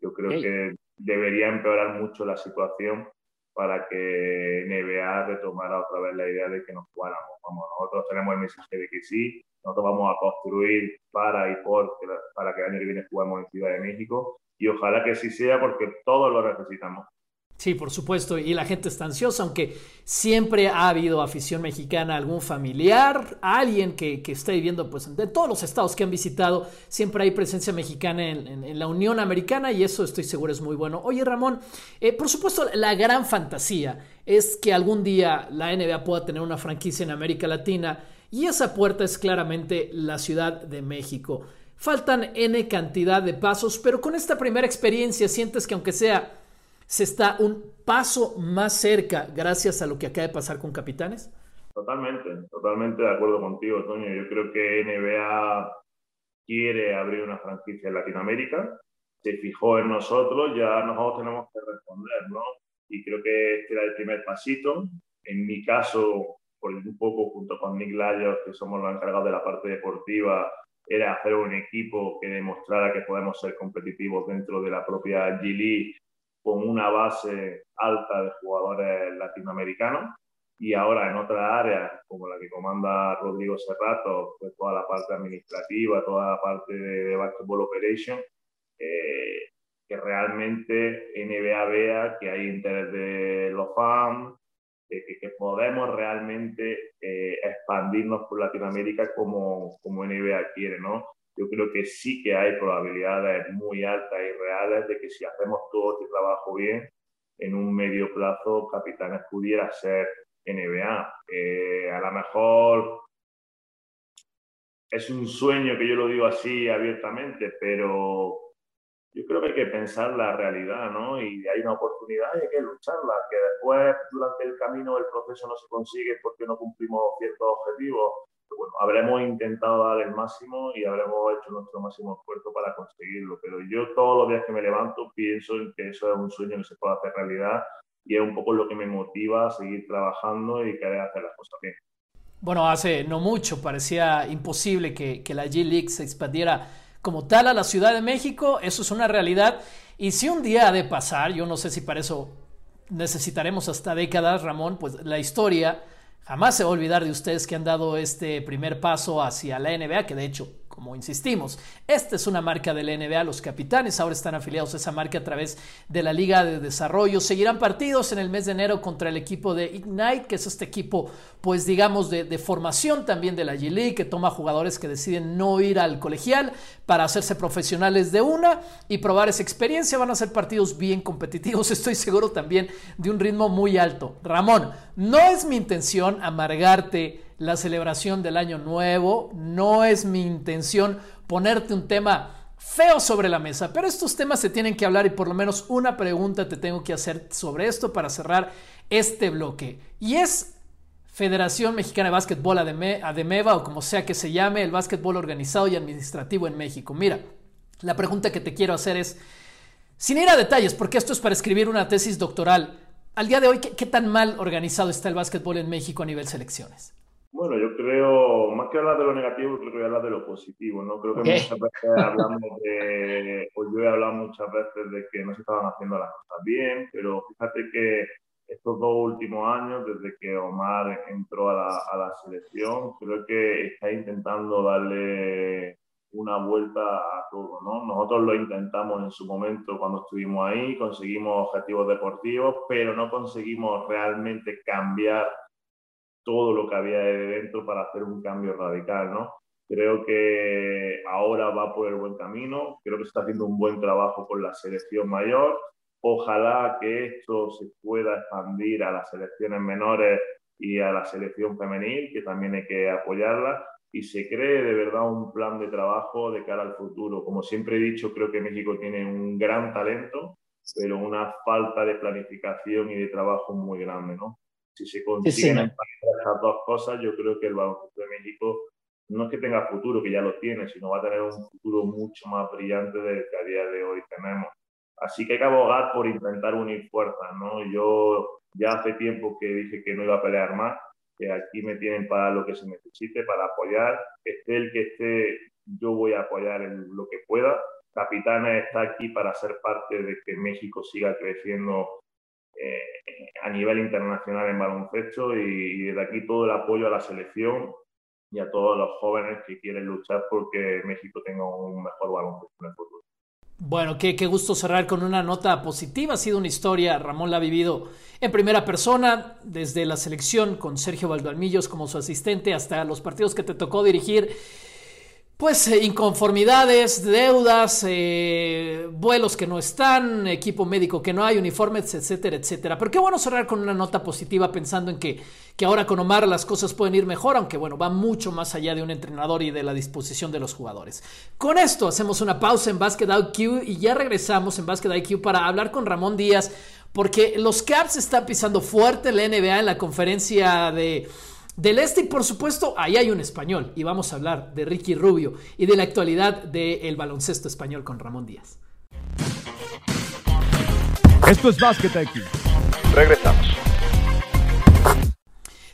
Yo 0.00 0.12
creo 0.12 0.30
que 0.30 0.74
debería 0.96 1.48
empeorar 1.48 2.00
mucho 2.00 2.24
la 2.24 2.36
situación 2.36 3.06
para 3.52 3.86
que 3.88 4.64
NBA 4.66 5.26
retomara 5.26 5.80
otra 5.80 6.00
vez 6.00 6.14
la 6.14 6.28
idea 6.28 6.48
de 6.48 6.64
que 6.64 6.72
nos 6.72 6.86
jugáramos. 6.94 7.36
Como 7.42 7.66
nosotros 7.78 8.06
tenemos 8.08 8.34
el 8.34 8.40
mensaje 8.40 8.76
de 8.76 8.88
que 8.88 9.02
sí, 9.02 9.42
nosotros 9.64 9.84
vamos 9.84 10.14
a 10.14 10.18
construir 10.18 10.96
para 11.10 11.50
y 11.50 11.62
por 11.62 11.98
para 12.34 12.54
que 12.54 12.62
el 12.62 12.70
año 12.70 12.78
que 12.78 12.84
viene 12.86 13.06
juguemos 13.10 13.40
en 13.40 13.50
Ciudad 13.50 13.72
de 13.72 13.80
México 13.80 14.40
y 14.58 14.68
ojalá 14.68 15.04
que 15.04 15.14
sí 15.14 15.30
sea 15.30 15.60
porque 15.60 15.92
todos 16.04 16.32
lo 16.32 16.46
necesitamos. 16.48 17.06
Sí, 17.60 17.74
por 17.74 17.90
supuesto, 17.90 18.38
y 18.38 18.54
la 18.54 18.64
gente 18.64 18.88
está 18.88 19.04
ansiosa, 19.04 19.42
aunque 19.42 19.76
siempre 20.02 20.68
ha 20.68 20.88
habido 20.88 21.20
afición 21.20 21.60
mexicana, 21.60 22.16
algún 22.16 22.40
familiar, 22.40 23.36
alguien 23.42 23.96
que, 23.96 24.22
que 24.22 24.32
esté 24.32 24.52
viviendo, 24.52 24.88
pues 24.88 25.14
de 25.14 25.26
todos 25.26 25.46
los 25.46 25.62
estados 25.62 25.94
que 25.94 26.02
han 26.02 26.10
visitado, 26.10 26.66
siempre 26.88 27.22
hay 27.22 27.32
presencia 27.32 27.70
mexicana 27.74 28.30
en, 28.30 28.78
la 28.78 28.86
Unión 28.86 29.20
Americana 29.20 29.72
y 29.72 29.84
eso 29.84 30.04
estoy 30.04 30.24
seguro 30.24 30.50
es 30.50 30.62
muy 30.62 30.74
bueno. 30.74 31.02
Oye 31.04 31.22
Ramón, 31.22 31.60
eh, 32.00 32.14
por 32.14 32.30
supuesto 32.30 32.64
la 32.72 32.94
gran 32.94 33.26
fantasía 33.26 34.06
es 34.24 34.56
que 34.56 34.72
algún 34.72 35.04
día 35.04 35.46
la 35.50 35.76
NBA 35.76 36.02
pueda 36.02 36.24
tener 36.24 36.40
una 36.40 36.56
franquicia 36.56 37.04
en 37.04 37.10
América 37.10 37.46
Latina 37.46 38.02
y 38.30 38.46
esa 38.46 38.72
puerta 38.72 39.04
es 39.04 39.18
claramente 39.18 39.90
la 39.92 40.18
Ciudad 40.18 40.62
de 40.62 40.80
México. 40.80 41.42
Faltan 41.76 42.30
N 42.34 42.68
cantidad 42.68 43.22
de 43.22 43.34
pasos, 43.34 43.78
pero 43.78 44.00
con 44.00 44.14
esta 44.14 44.38
primera 44.38 44.66
experiencia 44.66 45.28
sientes 45.28 45.66
que 45.66 45.74
aunque 45.74 45.92
sea 45.92 46.39
se 46.90 47.04
está 47.04 47.36
un 47.38 47.72
paso 47.86 48.36
más 48.36 48.80
cerca 48.80 49.28
gracias 49.32 49.80
a 49.80 49.86
lo 49.86 49.96
que 49.96 50.08
acaba 50.08 50.26
de 50.26 50.32
pasar 50.32 50.58
con 50.58 50.72
Capitanes? 50.72 51.30
Totalmente, 51.72 52.28
totalmente 52.50 53.00
de 53.00 53.10
acuerdo 53.10 53.40
contigo, 53.40 53.84
Toño. 53.84 54.12
Yo 54.12 54.28
creo 54.28 54.52
que 54.52 54.82
NBA 54.82 55.72
quiere 56.44 56.96
abrir 56.96 57.22
una 57.22 57.38
franquicia 57.38 57.90
en 57.90 57.94
Latinoamérica, 57.94 58.76
se 59.22 59.36
fijó 59.36 59.78
en 59.78 59.88
nosotros, 59.88 60.56
ya 60.56 60.84
nosotros 60.84 61.18
tenemos 61.18 61.48
que 61.52 61.60
responder, 61.60 62.22
¿no? 62.30 62.42
Y 62.88 63.04
creo 63.04 63.22
que 63.22 63.60
este 63.60 63.74
era 63.74 63.84
el 63.84 63.94
primer 63.94 64.24
pasito. 64.24 64.88
En 65.22 65.46
mi 65.46 65.64
caso, 65.64 66.38
por 66.58 66.74
un 66.74 66.98
poco 66.98 67.30
junto 67.30 67.56
con 67.60 67.78
Nick 67.78 67.94
Layos, 67.94 68.38
que 68.44 68.52
somos 68.52 68.82
los 68.82 68.92
encargados 68.92 69.26
de 69.26 69.30
la 69.30 69.44
parte 69.44 69.68
deportiva, 69.68 70.50
era 70.88 71.12
hacer 71.12 71.36
un 71.36 71.54
equipo 71.54 72.18
que 72.20 72.26
demostrara 72.26 72.92
que 72.92 73.02
podemos 73.02 73.40
ser 73.40 73.54
competitivos 73.54 74.26
dentro 74.26 74.60
de 74.60 74.70
la 74.70 74.84
propia 74.84 75.40
G 75.40 75.56
League 75.56 75.94
con 76.42 76.68
una 76.68 76.88
base 76.90 77.64
alta 77.76 78.22
de 78.22 78.30
jugadores 78.40 79.16
latinoamericanos 79.16 80.14
y 80.58 80.74
ahora 80.74 81.10
en 81.10 81.16
otras 81.16 81.40
áreas 81.40 81.90
como 82.06 82.28
la 82.28 82.38
que 82.38 82.50
comanda 82.50 83.14
Rodrigo 83.16 83.56
Serrato, 83.56 84.36
pues 84.38 84.54
toda 84.56 84.74
la 84.74 84.86
parte 84.86 85.14
administrativa, 85.14 86.04
toda 86.04 86.32
la 86.32 86.40
parte 86.40 86.74
de, 86.74 87.16
basketball 87.16 87.62
operation, 87.62 88.18
eh, 88.78 89.40
que 89.88 89.96
realmente 89.96 91.12
NBA 91.16 91.64
vea 91.64 92.18
que 92.20 92.30
hay 92.30 92.48
interés 92.48 92.92
de 92.92 93.50
los 93.52 93.74
fans, 93.74 94.36
que, 94.86 95.02
que, 95.20 95.30
podemos 95.38 95.94
realmente 95.94 96.92
eh, 97.00 97.38
expandirnos 97.42 98.26
por 98.28 98.40
Latinoamérica 98.40 99.14
como, 99.14 99.78
como 99.82 100.04
NBA 100.04 100.52
quiere, 100.54 100.78
¿no? 100.78 101.06
Yo 101.36 101.48
creo 101.48 101.72
que 101.72 101.84
sí 101.84 102.22
que 102.22 102.34
hay 102.34 102.58
probabilidades 102.58 103.46
muy 103.54 103.84
altas 103.84 104.18
y 104.20 104.38
reales 104.38 104.88
de 104.88 104.98
que 104.98 105.08
si 105.08 105.24
hacemos 105.24 105.60
todo 105.72 105.98
este 105.98 106.10
trabajo 106.10 106.54
bien, 106.54 106.88
en 107.38 107.54
un 107.54 107.74
medio 107.74 108.12
plazo 108.12 108.68
Capitanes 108.70 109.22
pudiera 109.30 109.70
ser 109.72 110.08
NBA. 110.46 111.14
Eh, 111.28 111.90
a 111.90 112.00
lo 112.00 112.12
mejor 112.12 113.00
es 114.90 115.08
un 115.10 115.26
sueño 115.26 115.78
que 115.78 115.88
yo 115.88 115.94
lo 115.94 116.08
digo 116.08 116.26
así 116.26 116.68
abiertamente, 116.68 117.54
pero 117.60 118.50
yo 119.12 119.26
creo 119.26 119.40
que 119.40 119.48
hay 119.48 119.54
que 119.54 119.66
pensar 119.66 120.16
la 120.16 120.36
realidad, 120.36 120.90
¿no? 120.90 121.20
Y 121.20 121.46
hay 121.48 121.60
una 121.60 121.72
oportunidad 121.72 122.28
y 122.34 122.42
hay 122.42 122.48
que 122.48 122.60
lucharla, 122.60 123.14
que 123.30 123.36
después 123.36 123.96
durante 124.12 124.44
el 124.44 124.56
camino 124.58 124.98
el 124.98 125.04
proceso 125.06 125.48
no 125.48 125.56
se 125.56 125.68
consigue 125.68 126.16
porque 126.22 126.46
no 126.46 126.56
cumplimos 126.56 127.14
ciertos 127.18 127.48
objetivos 127.48 128.12
bueno, 128.56 128.72
habremos 128.80 129.20
intentado 129.22 129.84
dar 129.84 130.00
el 130.00 130.14
máximo 130.14 130.72
y 130.74 130.84
habremos 130.84 131.32
hecho 131.32 131.52
nuestro 131.52 131.80
máximo 131.80 132.18
esfuerzo 132.18 132.52
para 132.52 132.74
conseguirlo. 132.74 133.38
Pero 133.42 133.58
yo 133.70 133.94
todos 133.94 134.18
los 134.18 134.28
días 134.28 134.44
que 134.46 134.52
me 134.52 134.62
levanto 134.62 135.12
pienso 135.14 135.54
en 135.54 135.72
que 135.76 135.88
eso 135.88 136.12
es 136.12 136.18
un 136.18 136.30
sueño 136.30 136.56
que 136.58 136.64
se 136.64 136.76
puede 136.76 136.94
hacer 136.94 137.12
realidad 137.16 137.62
y 138.04 138.16
es 138.16 138.20
un 138.20 138.34
poco 138.34 138.52
lo 138.52 138.68
que 138.68 138.74
me 138.74 138.86
motiva 138.86 139.46
a 139.46 139.50
seguir 139.50 139.86
trabajando 139.86 140.66
y 140.66 140.78
querer 140.78 141.00
hacer 141.00 141.22
las 141.22 141.36
cosas 141.36 141.58
bien. 141.62 141.74
Bueno, 142.40 142.68
hace 142.68 143.04
no 143.04 143.20
mucho 143.20 143.60
parecía 143.60 144.26
imposible 144.26 144.94
que, 144.94 145.22
que 145.22 145.34
la 145.34 145.44
G-League 145.44 145.88
se 145.88 146.02
expandiera 146.02 146.66
como 147.02 147.26
tal 147.26 147.48
a 147.48 147.54
la 147.54 147.64
Ciudad 147.64 147.92
de 147.92 148.02
México. 148.02 148.58
Eso 148.60 148.82
es 148.82 148.90
una 148.90 149.08
realidad. 149.08 149.60
Y 149.98 150.12
si 150.12 150.28
un 150.28 150.42
día 150.42 150.68
ha 150.68 150.72
de 150.72 150.84
pasar, 150.84 151.32
yo 151.32 151.46
no 151.46 151.56
sé 151.56 151.70
si 151.70 151.82
para 151.82 152.00
eso 152.00 152.30
necesitaremos 152.88 153.68
hasta 153.68 153.94
décadas, 153.94 154.42
Ramón, 154.42 154.78
pues 154.78 155.04
la 155.04 155.18
historia 155.18 155.82
Jamás 156.30 156.56
se 156.56 156.62
va 156.62 156.70
a 156.70 156.74
olvidar 156.74 157.04
de 157.04 157.10
ustedes 157.10 157.44
que 157.44 157.56
han 157.56 157.64
dado 157.64 157.96
este 157.96 158.40
primer 158.40 158.78
paso 158.78 159.20
hacia 159.20 159.58
la 159.58 159.76
NBA, 159.76 160.06
que 160.06 160.14
de 160.14 160.24
hecho 160.24 160.59
como 160.80 160.96
insistimos, 160.96 161.58
esta 161.86 162.16
es 162.16 162.26
una 162.26 162.40
marca 162.40 162.72
de 162.72 162.82
la 162.82 162.96
NBA, 162.96 163.22
los 163.24 163.42
capitanes 163.42 164.00
ahora 164.00 164.14
están 164.14 164.34
afiliados 164.34 164.72
a 164.72 164.78
esa 164.78 164.90
marca 164.90 165.18
a 165.18 165.24
través 165.24 165.58
de 165.90 166.02
la 166.02 166.14
Liga 166.14 166.42
de 166.42 166.58
Desarrollo. 166.58 167.20
Seguirán 167.20 167.58
partidos 167.58 168.12
en 168.12 168.18
el 168.18 168.30
mes 168.30 168.46
de 168.46 168.52
enero 168.52 168.80
contra 168.80 169.10
el 169.10 169.18
equipo 169.18 169.52
de 169.52 169.66
Ignite, 169.66 170.24
que 170.26 170.36
es 170.36 170.46
este 170.46 170.64
equipo, 170.64 171.10
pues 171.42 171.66
digamos, 171.66 172.08
de, 172.08 172.38
formación 172.38 173.04
también 173.04 173.36
de 173.36 173.44
la 173.44 173.56
G-League, 173.56 173.94
que 173.94 174.06
toma 174.06 174.30
jugadores 174.30 174.78
que 174.78 174.88
deciden 174.88 175.36
no 175.36 175.60
ir 175.60 175.78
al 175.78 175.98
colegial 175.98 176.54
para 176.86 177.04
hacerse 177.04 177.34
profesionales 177.34 178.10
de 178.10 178.22
una 178.22 178.60
y 178.88 178.98
probar 178.98 179.28
esa 179.28 179.42
experiencia. 179.42 179.98
Van 179.98 180.10
a 180.10 180.14
ser 180.14 180.32
partidos 180.32 180.78
bien 180.78 181.02
competitivos, 181.02 181.70
estoy 181.70 181.94
seguro 181.94 182.30
también 182.30 182.68
de 182.96 183.10
un 183.10 183.20
ritmo 183.20 183.50
muy 183.50 183.76
alto. 183.76 184.16
Ramón, 184.22 184.70
no 184.96 185.18
es 185.18 185.44
mi 185.44 185.56
intención 185.56 186.22
amargarte 186.22 187.29
la 187.40 187.56
celebración 187.56 188.22
del 188.22 188.36
año 188.36 188.58
nuevo. 188.58 189.30
No 189.34 189.82
es 189.82 190.04
mi 190.04 190.22
intención 190.22 191.00
ponerte 191.26 191.74
un 191.74 191.88
tema 191.88 192.52
feo 192.58 193.00
sobre 193.00 193.30
la 193.30 193.38
mesa, 193.38 193.72
pero 193.72 193.88
estos 193.88 194.14
temas 194.14 194.40
se 194.40 194.50
tienen 194.50 194.76
que 194.76 194.84
hablar 194.84 195.06
y 195.06 195.10
por 195.10 195.26
lo 195.26 195.32
menos 195.32 195.64
una 195.68 195.96
pregunta 195.96 196.48
te 196.48 196.58
tengo 196.58 196.84
que 196.84 196.92
hacer 196.92 197.28
sobre 197.30 197.66
esto 197.66 197.92
para 197.94 198.10
cerrar 198.10 198.52
este 198.90 199.30
bloque. 199.30 199.80
Y 199.98 200.16
es 200.16 200.54
Federación 201.06 201.74
Mexicana 201.74 202.10
de 202.10 202.12
Básquetbol 202.12 202.58
ADEMEVA 202.58 203.56
o 203.56 203.64
como 203.64 203.80
sea 203.80 204.04
que 204.04 204.14
se 204.14 204.30
llame, 204.30 204.62
el 204.62 204.70
básquetbol 204.70 205.16
organizado 205.16 205.66
y 205.66 205.76
administrativo 205.76 206.46
en 206.46 206.58
México. 206.58 206.92
Mira, 206.92 207.20
la 207.80 207.96
pregunta 207.96 208.30
que 208.30 208.40
te 208.40 208.52
quiero 208.52 208.74
hacer 208.74 208.98
es, 208.98 209.16
sin 209.96 210.18
ir 210.18 210.28
a 210.28 210.36
detalles, 210.36 210.74
porque 210.74 210.98
esto 210.98 211.14
es 211.14 211.20
para 211.20 211.32
escribir 211.32 211.70
una 211.70 211.88
tesis 211.88 212.18
doctoral, 212.18 212.78
al 213.14 213.28
día 213.28 213.40
de 213.40 213.48
hoy, 213.48 213.60
¿qué, 213.60 213.70
qué 213.70 213.86
tan 213.86 214.08
mal 214.08 214.36
organizado 214.38 214.90
está 214.90 215.08
el 215.08 215.14
básquetbol 215.14 215.56
en 215.56 215.70
México 215.70 216.02
a 216.02 216.06
nivel 216.06 216.28
selecciones? 216.28 216.92
Bueno, 217.32 217.56
yo 217.56 217.76
creo, 217.76 218.50
más 218.50 218.70
que 218.70 218.78
hablar 218.78 218.98
de 218.98 219.04
lo 219.04 219.14
negativo, 219.14 219.56
creo 219.58 219.70
que 219.70 219.76
voy 219.76 219.82
a 219.82 219.86
hablar 219.86 220.02
de 220.02 220.10
lo 220.10 220.26
positivo, 220.26 220.82
¿no? 220.82 221.00
Creo 221.00 221.14
que 221.14 221.20
muchas 221.20 221.58
veces 221.58 221.90
hablamos 221.96 222.60
de, 222.62 223.48
o 223.54 223.72
yo 223.72 223.78
he 223.78 223.88
hablado 223.88 224.12
muchas 224.14 224.50
veces 224.52 224.90
de 224.90 225.06
que 225.12 225.24
no 225.24 225.34
se 225.34 225.42
estaban 225.42 225.66
haciendo 225.66 225.96
las 225.98 226.10
cosas 226.10 226.44
bien, 226.44 226.88
pero 226.92 227.22
fíjate 227.28 227.70
que 227.72 228.06
estos 228.48 228.80
dos 228.80 229.12
últimos 229.12 229.46
años, 229.46 229.86
desde 229.86 230.16
que 230.20 230.36
Omar 230.36 231.04
entró 231.08 231.50
a 231.50 231.54
la, 231.54 231.68
a 231.92 231.96
la 231.96 232.12
selección, 232.24 232.94
creo 232.98 233.24
que 233.24 233.66
está 233.66 233.92
intentando 233.92 234.64
darle 234.64 235.78
una 236.12 236.44
vuelta 236.44 236.80
a 236.80 237.28
todo, 237.30 237.60
¿no? 237.62 237.86
Nosotros 237.86 238.22
lo 238.22 238.34
intentamos 238.34 239.04
en 239.04 239.10
su 239.12 239.24
momento 239.26 239.78
cuando 239.78 240.00
estuvimos 240.02 240.50
ahí, 240.50 240.76
conseguimos 240.76 241.48
objetivos 241.48 241.86
deportivos, 241.86 242.56
pero 242.68 242.96
no 242.96 243.08
conseguimos 243.08 243.88
realmente 243.88 244.58
cambiar 244.66 245.28
todo 246.24 246.52
lo 246.52 246.68
que 246.68 246.74
había 246.74 246.98
de 246.98 247.26
dentro 247.26 247.64
para 247.64 247.82
hacer 247.82 248.02
un 248.02 248.22
cambio 248.22 248.54
radical, 248.54 249.12
¿no? 249.12 249.32
Creo 249.68 250.04
que 250.04 251.02
ahora 251.08 251.50
va 251.50 251.74
por 251.74 251.88
el 251.88 251.94
buen 251.94 252.16
camino, 252.16 252.80
creo 252.82 252.96
que 252.98 253.04
está 253.04 253.20
haciendo 253.20 253.46
un 253.46 253.56
buen 253.56 253.80
trabajo 253.80 254.26
con 254.26 254.42
la 254.42 254.52
selección 254.52 255.08
mayor. 255.08 255.58
Ojalá 256.02 256.78
que 256.80 257.06
esto 257.06 257.50
se 257.50 257.66
pueda 257.80 258.16
expandir 258.16 258.82
a 258.82 258.90
las 258.90 259.08
selecciones 259.10 259.60
menores 259.60 260.20
y 260.58 260.80
a 260.80 260.92
la 260.92 261.04
selección 261.04 261.56
femenil, 261.56 262.10
que 262.12 262.22
también 262.22 262.54
hay 262.54 262.66
que 262.66 262.90
apoyarla, 262.90 263.64
y 263.92 264.02
se 264.02 264.28
cree 264.28 264.62
de 264.62 264.74
verdad 264.74 265.10
un 265.10 265.32
plan 265.32 265.58
de 265.58 265.68
trabajo 265.68 266.30
de 266.30 266.44
cara 266.44 266.62
al 266.62 266.74
futuro. 266.74 267.24
Como 267.24 267.42
siempre 267.42 267.76
he 267.76 267.80
dicho, 267.80 268.12
creo 268.12 268.30
que 268.30 268.40
México 268.40 268.76
tiene 268.78 269.04
un 269.04 269.38
gran 269.38 269.72
talento, 269.72 270.38
pero 270.74 270.98
una 270.98 271.34
falta 271.44 271.84
de 271.84 271.96
planificación 271.96 272.90
y 272.90 272.94
de 272.96 273.08
trabajo 273.08 273.54
muy 273.54 273.80
grande, 273.80 274.16
¿no? 274.16 274.38
Si 274.74 274.86
se 274.86 275.04
consiguen 275.04 275.58
estas 275.58 276.40
dos 276.40 276.56
cosas, 276.64 277.00
yo 277.00 277.14
creo 277.16 277.38
que 277.38 277.48
el 277.48 277.54
baloncesto 277.54 278.00
de 278.00 278.08
México 278.08 278.60
no 279.10 279.24
es 279.24 279.30
que 279.30 279.38
tenga 279.38 279.66
futuro, 279.66 280.02
que 280.02 280.10
ya 280.10 280.20
lo 280.20 280.38
tiene, 280.38 280.68
sino 280.68 280.90
va 280.90 280.98
a 280.98 281.02
tener 281.02 281.20
un 281.20 281.32
futuro 281.32 281.84
mucho 281.84 282.28
más 282.28 282.50
brillante 282.52 282.98
del 282.98 283.24
que 283.28 283.36
a 283.36 283.44
día 283.44 283.66
de 283.66 283.84
hoy 283.84 284.02
tenemos. 284.08 284.48
Así 284.98 285.26
que 285.26 285.34
hay 285.34 285.38
que 285.38 285.44
abogar 285.44 285.92
por 285.92 286.06
intentar 286.06 286.54
unir 286.54 286.88
fuerzas, 286.90 287.30
¿no? 287.38 287.64
Yo 287.72 288.40
ya 288.54 288.72
hace 288.72 288.92
tiempo 288.94 289.36
que 289.40 289.46
dije 289.46 289.82
que 289.82 289.94
no 289.94 290.04
iba 290.04 290.16
a 290.16 290.22
pelear 290.22 290.54
más, 290.54 290.78
que 291.18 291.30
aquí 291.30 291.62
me 291.62 291.76
tienen 291.76 292.06
para 292.06 292.30
lo 292.30 292.46
que 292.46 292.54
se 292.54 292.68
necesite, 292.68 293.24
para 293.24 293.46
apoyar, 293.46 294.00
esté 294.24 294.56
el 294.56 294.72
que 294.72 294.82
esté, 294.82 295.38
yo 295.64 295.92
voy 295.92 296.12
a 296.12 296.20
apoyar 296.20 296.62
en 296.62 296.94
lo 296.94 297.08
que 297.10 297.18
pueda. 297.26 297.60
Capitana 297.92 298.58
está 298.58 298.82
aquí 298.82 299.08
para 299.08 299.34
ser 299.34 299.58
parte 299.62 300.02
de 300.02 300.16
que 300.24 300.36
México 300.36 300.82
siga 300.84 301.16
creciendo 301.18 301.99
eh, 302.62 303.30
a 303.42 303.50
nivel 303.50 303.78
internacional 303.78 304.48
en 304.50 304.58
baloncesto 304.58 305.36
y, 305.36 305.40
y 305.40 305.82
desde 305.84 306.02
aquí 306.02 306.26
todo 306.26 306.44
el 306.44 306.50
apoyo 306.50 306.86
a 306.86 306.90
la 306.90 307.00
selección 307.00 307.72
y 308.30 308.38
a 308.38 308.50
todos 308.50 308.78
los 308.78 308.90
jóvenes 309.00 309.38
que 309.46 309.58
quieren 309.60 309.86
luchar 309.86 310.24
porque 310.30 310.82
México 310.84 311.22
tenga 311.24 311.44
un 311.44 311.82
mejor 311.82 312.12
baloncesto 312.12 312.54
en 312.60 312.66
el 312.68 312.74
futuro. 312.74 313.02
Bueno, 313.62 313.98
qué, 313.98 314.16
qué, 314.16 314.26
gusto 314.26 314.54
cerrar 314.54 314.86
con 314.86 315.02
una 315.02 315.22
nota 315.22 315.60
positiva. 315.62 316.14
Ha 316.14 316.16
sido 316.16 316.38
una 316.38 316.46
historia, 316.46 316.98
Ramón 316.98 317.30
la 317.30 317.36
ha 317.36 317.40
vivido 317.40 317.88
en 318.18 318.32
primera 318.32 318.64
persona, 318.64 319.36
desde 319.44 319.84
la 319.84 319.98
selección 319.98 320.56
con 320.56 320.78
Sergio 320.78 321.08
Valdoalmillos 321.08 321.68
como 321.68 321.86
su 321.86 321.98
asistente 321.98 322.54
hasta 322.54 322.84
los 322.84 323.02
partidos 323.02 323.34
que 323.34 323.42
te 323.42 323.54
tocó 323.54 323.82
dirigir 323.84 324.30
pues 325.40 325.68
eh, 325.68 325.82
inconformidades, 325.82 327.02
deudas, 327.02 327.82
eh, 327.88 328.86
vuelos 328.92 329.38
que 329.38 329.46
no 329.46 329.58
están, 329.58 330.26
equipo 330.26 330.66
médico 330.66 331.00
que 331.00 331.14
no 331.14 331.24
hay, 331.24 331.38
uniformes, 331.38 331.94
etcétera, 331.94 332.36
etcétera. 332.36 332.76
Pero 332.76 332.90
qué 332.90 332.98
bueno 332.98 333.18
cerrar 333.18 333.46
con 333.46 333.60
una 333.60 333.72
nota 333.72 334.02
positiva 334.02 334.52
pensando 334.52 334.90
en 334.90 334.98
que, 334.98 335.18
que 335.56 335.64
ahora 335.64 335.86
con 335.86 335.98
Omar 335.98 336.28
las 336.28 336.44
cosas 336.44 336.74
pueden 336.74 336.94
ir 336.94 337.06
mejor, 337.06 337.38
aunque 337.38 337.56
bueno, 337.56 337.78
va 337.78 337.88
mucho 337.88 338.30
más 338.32 338.54
allá 338.54 338.74
de 338.74 338.82
un 338.82 338.90
entrenador 338.90 339.42
y 339.42 339.50
de 339.50 339.62
la 339.62 339.72
disposición 339.72 340.30
de 340.30 340.40
los 340.40 340.52
jugadores. 340.52 341.02
Con 341.38 341.56
esto 341.56 341.88
hacemos 341.88 342.20
una 342.20 342.38
pausa 342.38 342.68
en 342.68 342.78
Basket 342.78 343.08
IQ 343.08 343.62
y 343.64 343.78
ya 343.78 343.94
regresamos 343.94 344.58
en 344.58 344.66
Basket 344.66 344.94
IQ 344.94 345.22
para 345.22 345.46
hablar 345.46 345.70
con 345.70 345.86
Ramón 345.86 346.18
Díaz, 346.18 346.50
porque 346.92 347.36
los 347.38 347.62
Caps 347.62 347.96
están 347.96 348.26
pisando 348.26 348.60
fuerte 348.60 349.10
la 349.10 349.26
NBA 349.26 349.60
en 349.60 349.66
la 349.66 349.78
conferencia 349.78 350.70
de 350.70 351.08
del 351.56 351.78
este 351.78 352.02
y 352.02 352.04
por 352.04 352.24
supuesto, 352.24 352.74
ahí 352.76 352.96
hay 352.96 353.10
un 353.10 353.20
español 353.20 353.72
y 353.76 353.82
vamos 353.82 354.12
a 354.12 354.16
hablar 354.16 354.54
de 354.54 354.64
Ricky 354.64 354.94
Rubio 354.94 355.34
y 355.56 355.66
de 355.66 355.76
la 355.76 355.82
actualidad 355.82 356.44
del 356.44 356.96
baloncesto 356.96 357.48
español 357.48 357.84
con 357.84 357.98
Ramón 357.98 358.26
Díaz. 358.26 358.58
Esto 361.28 361.50
es 361.50 361.58
Basket 361.58 362.02
IQ. 362.02 362.24
Regresamos. 362.94 363.29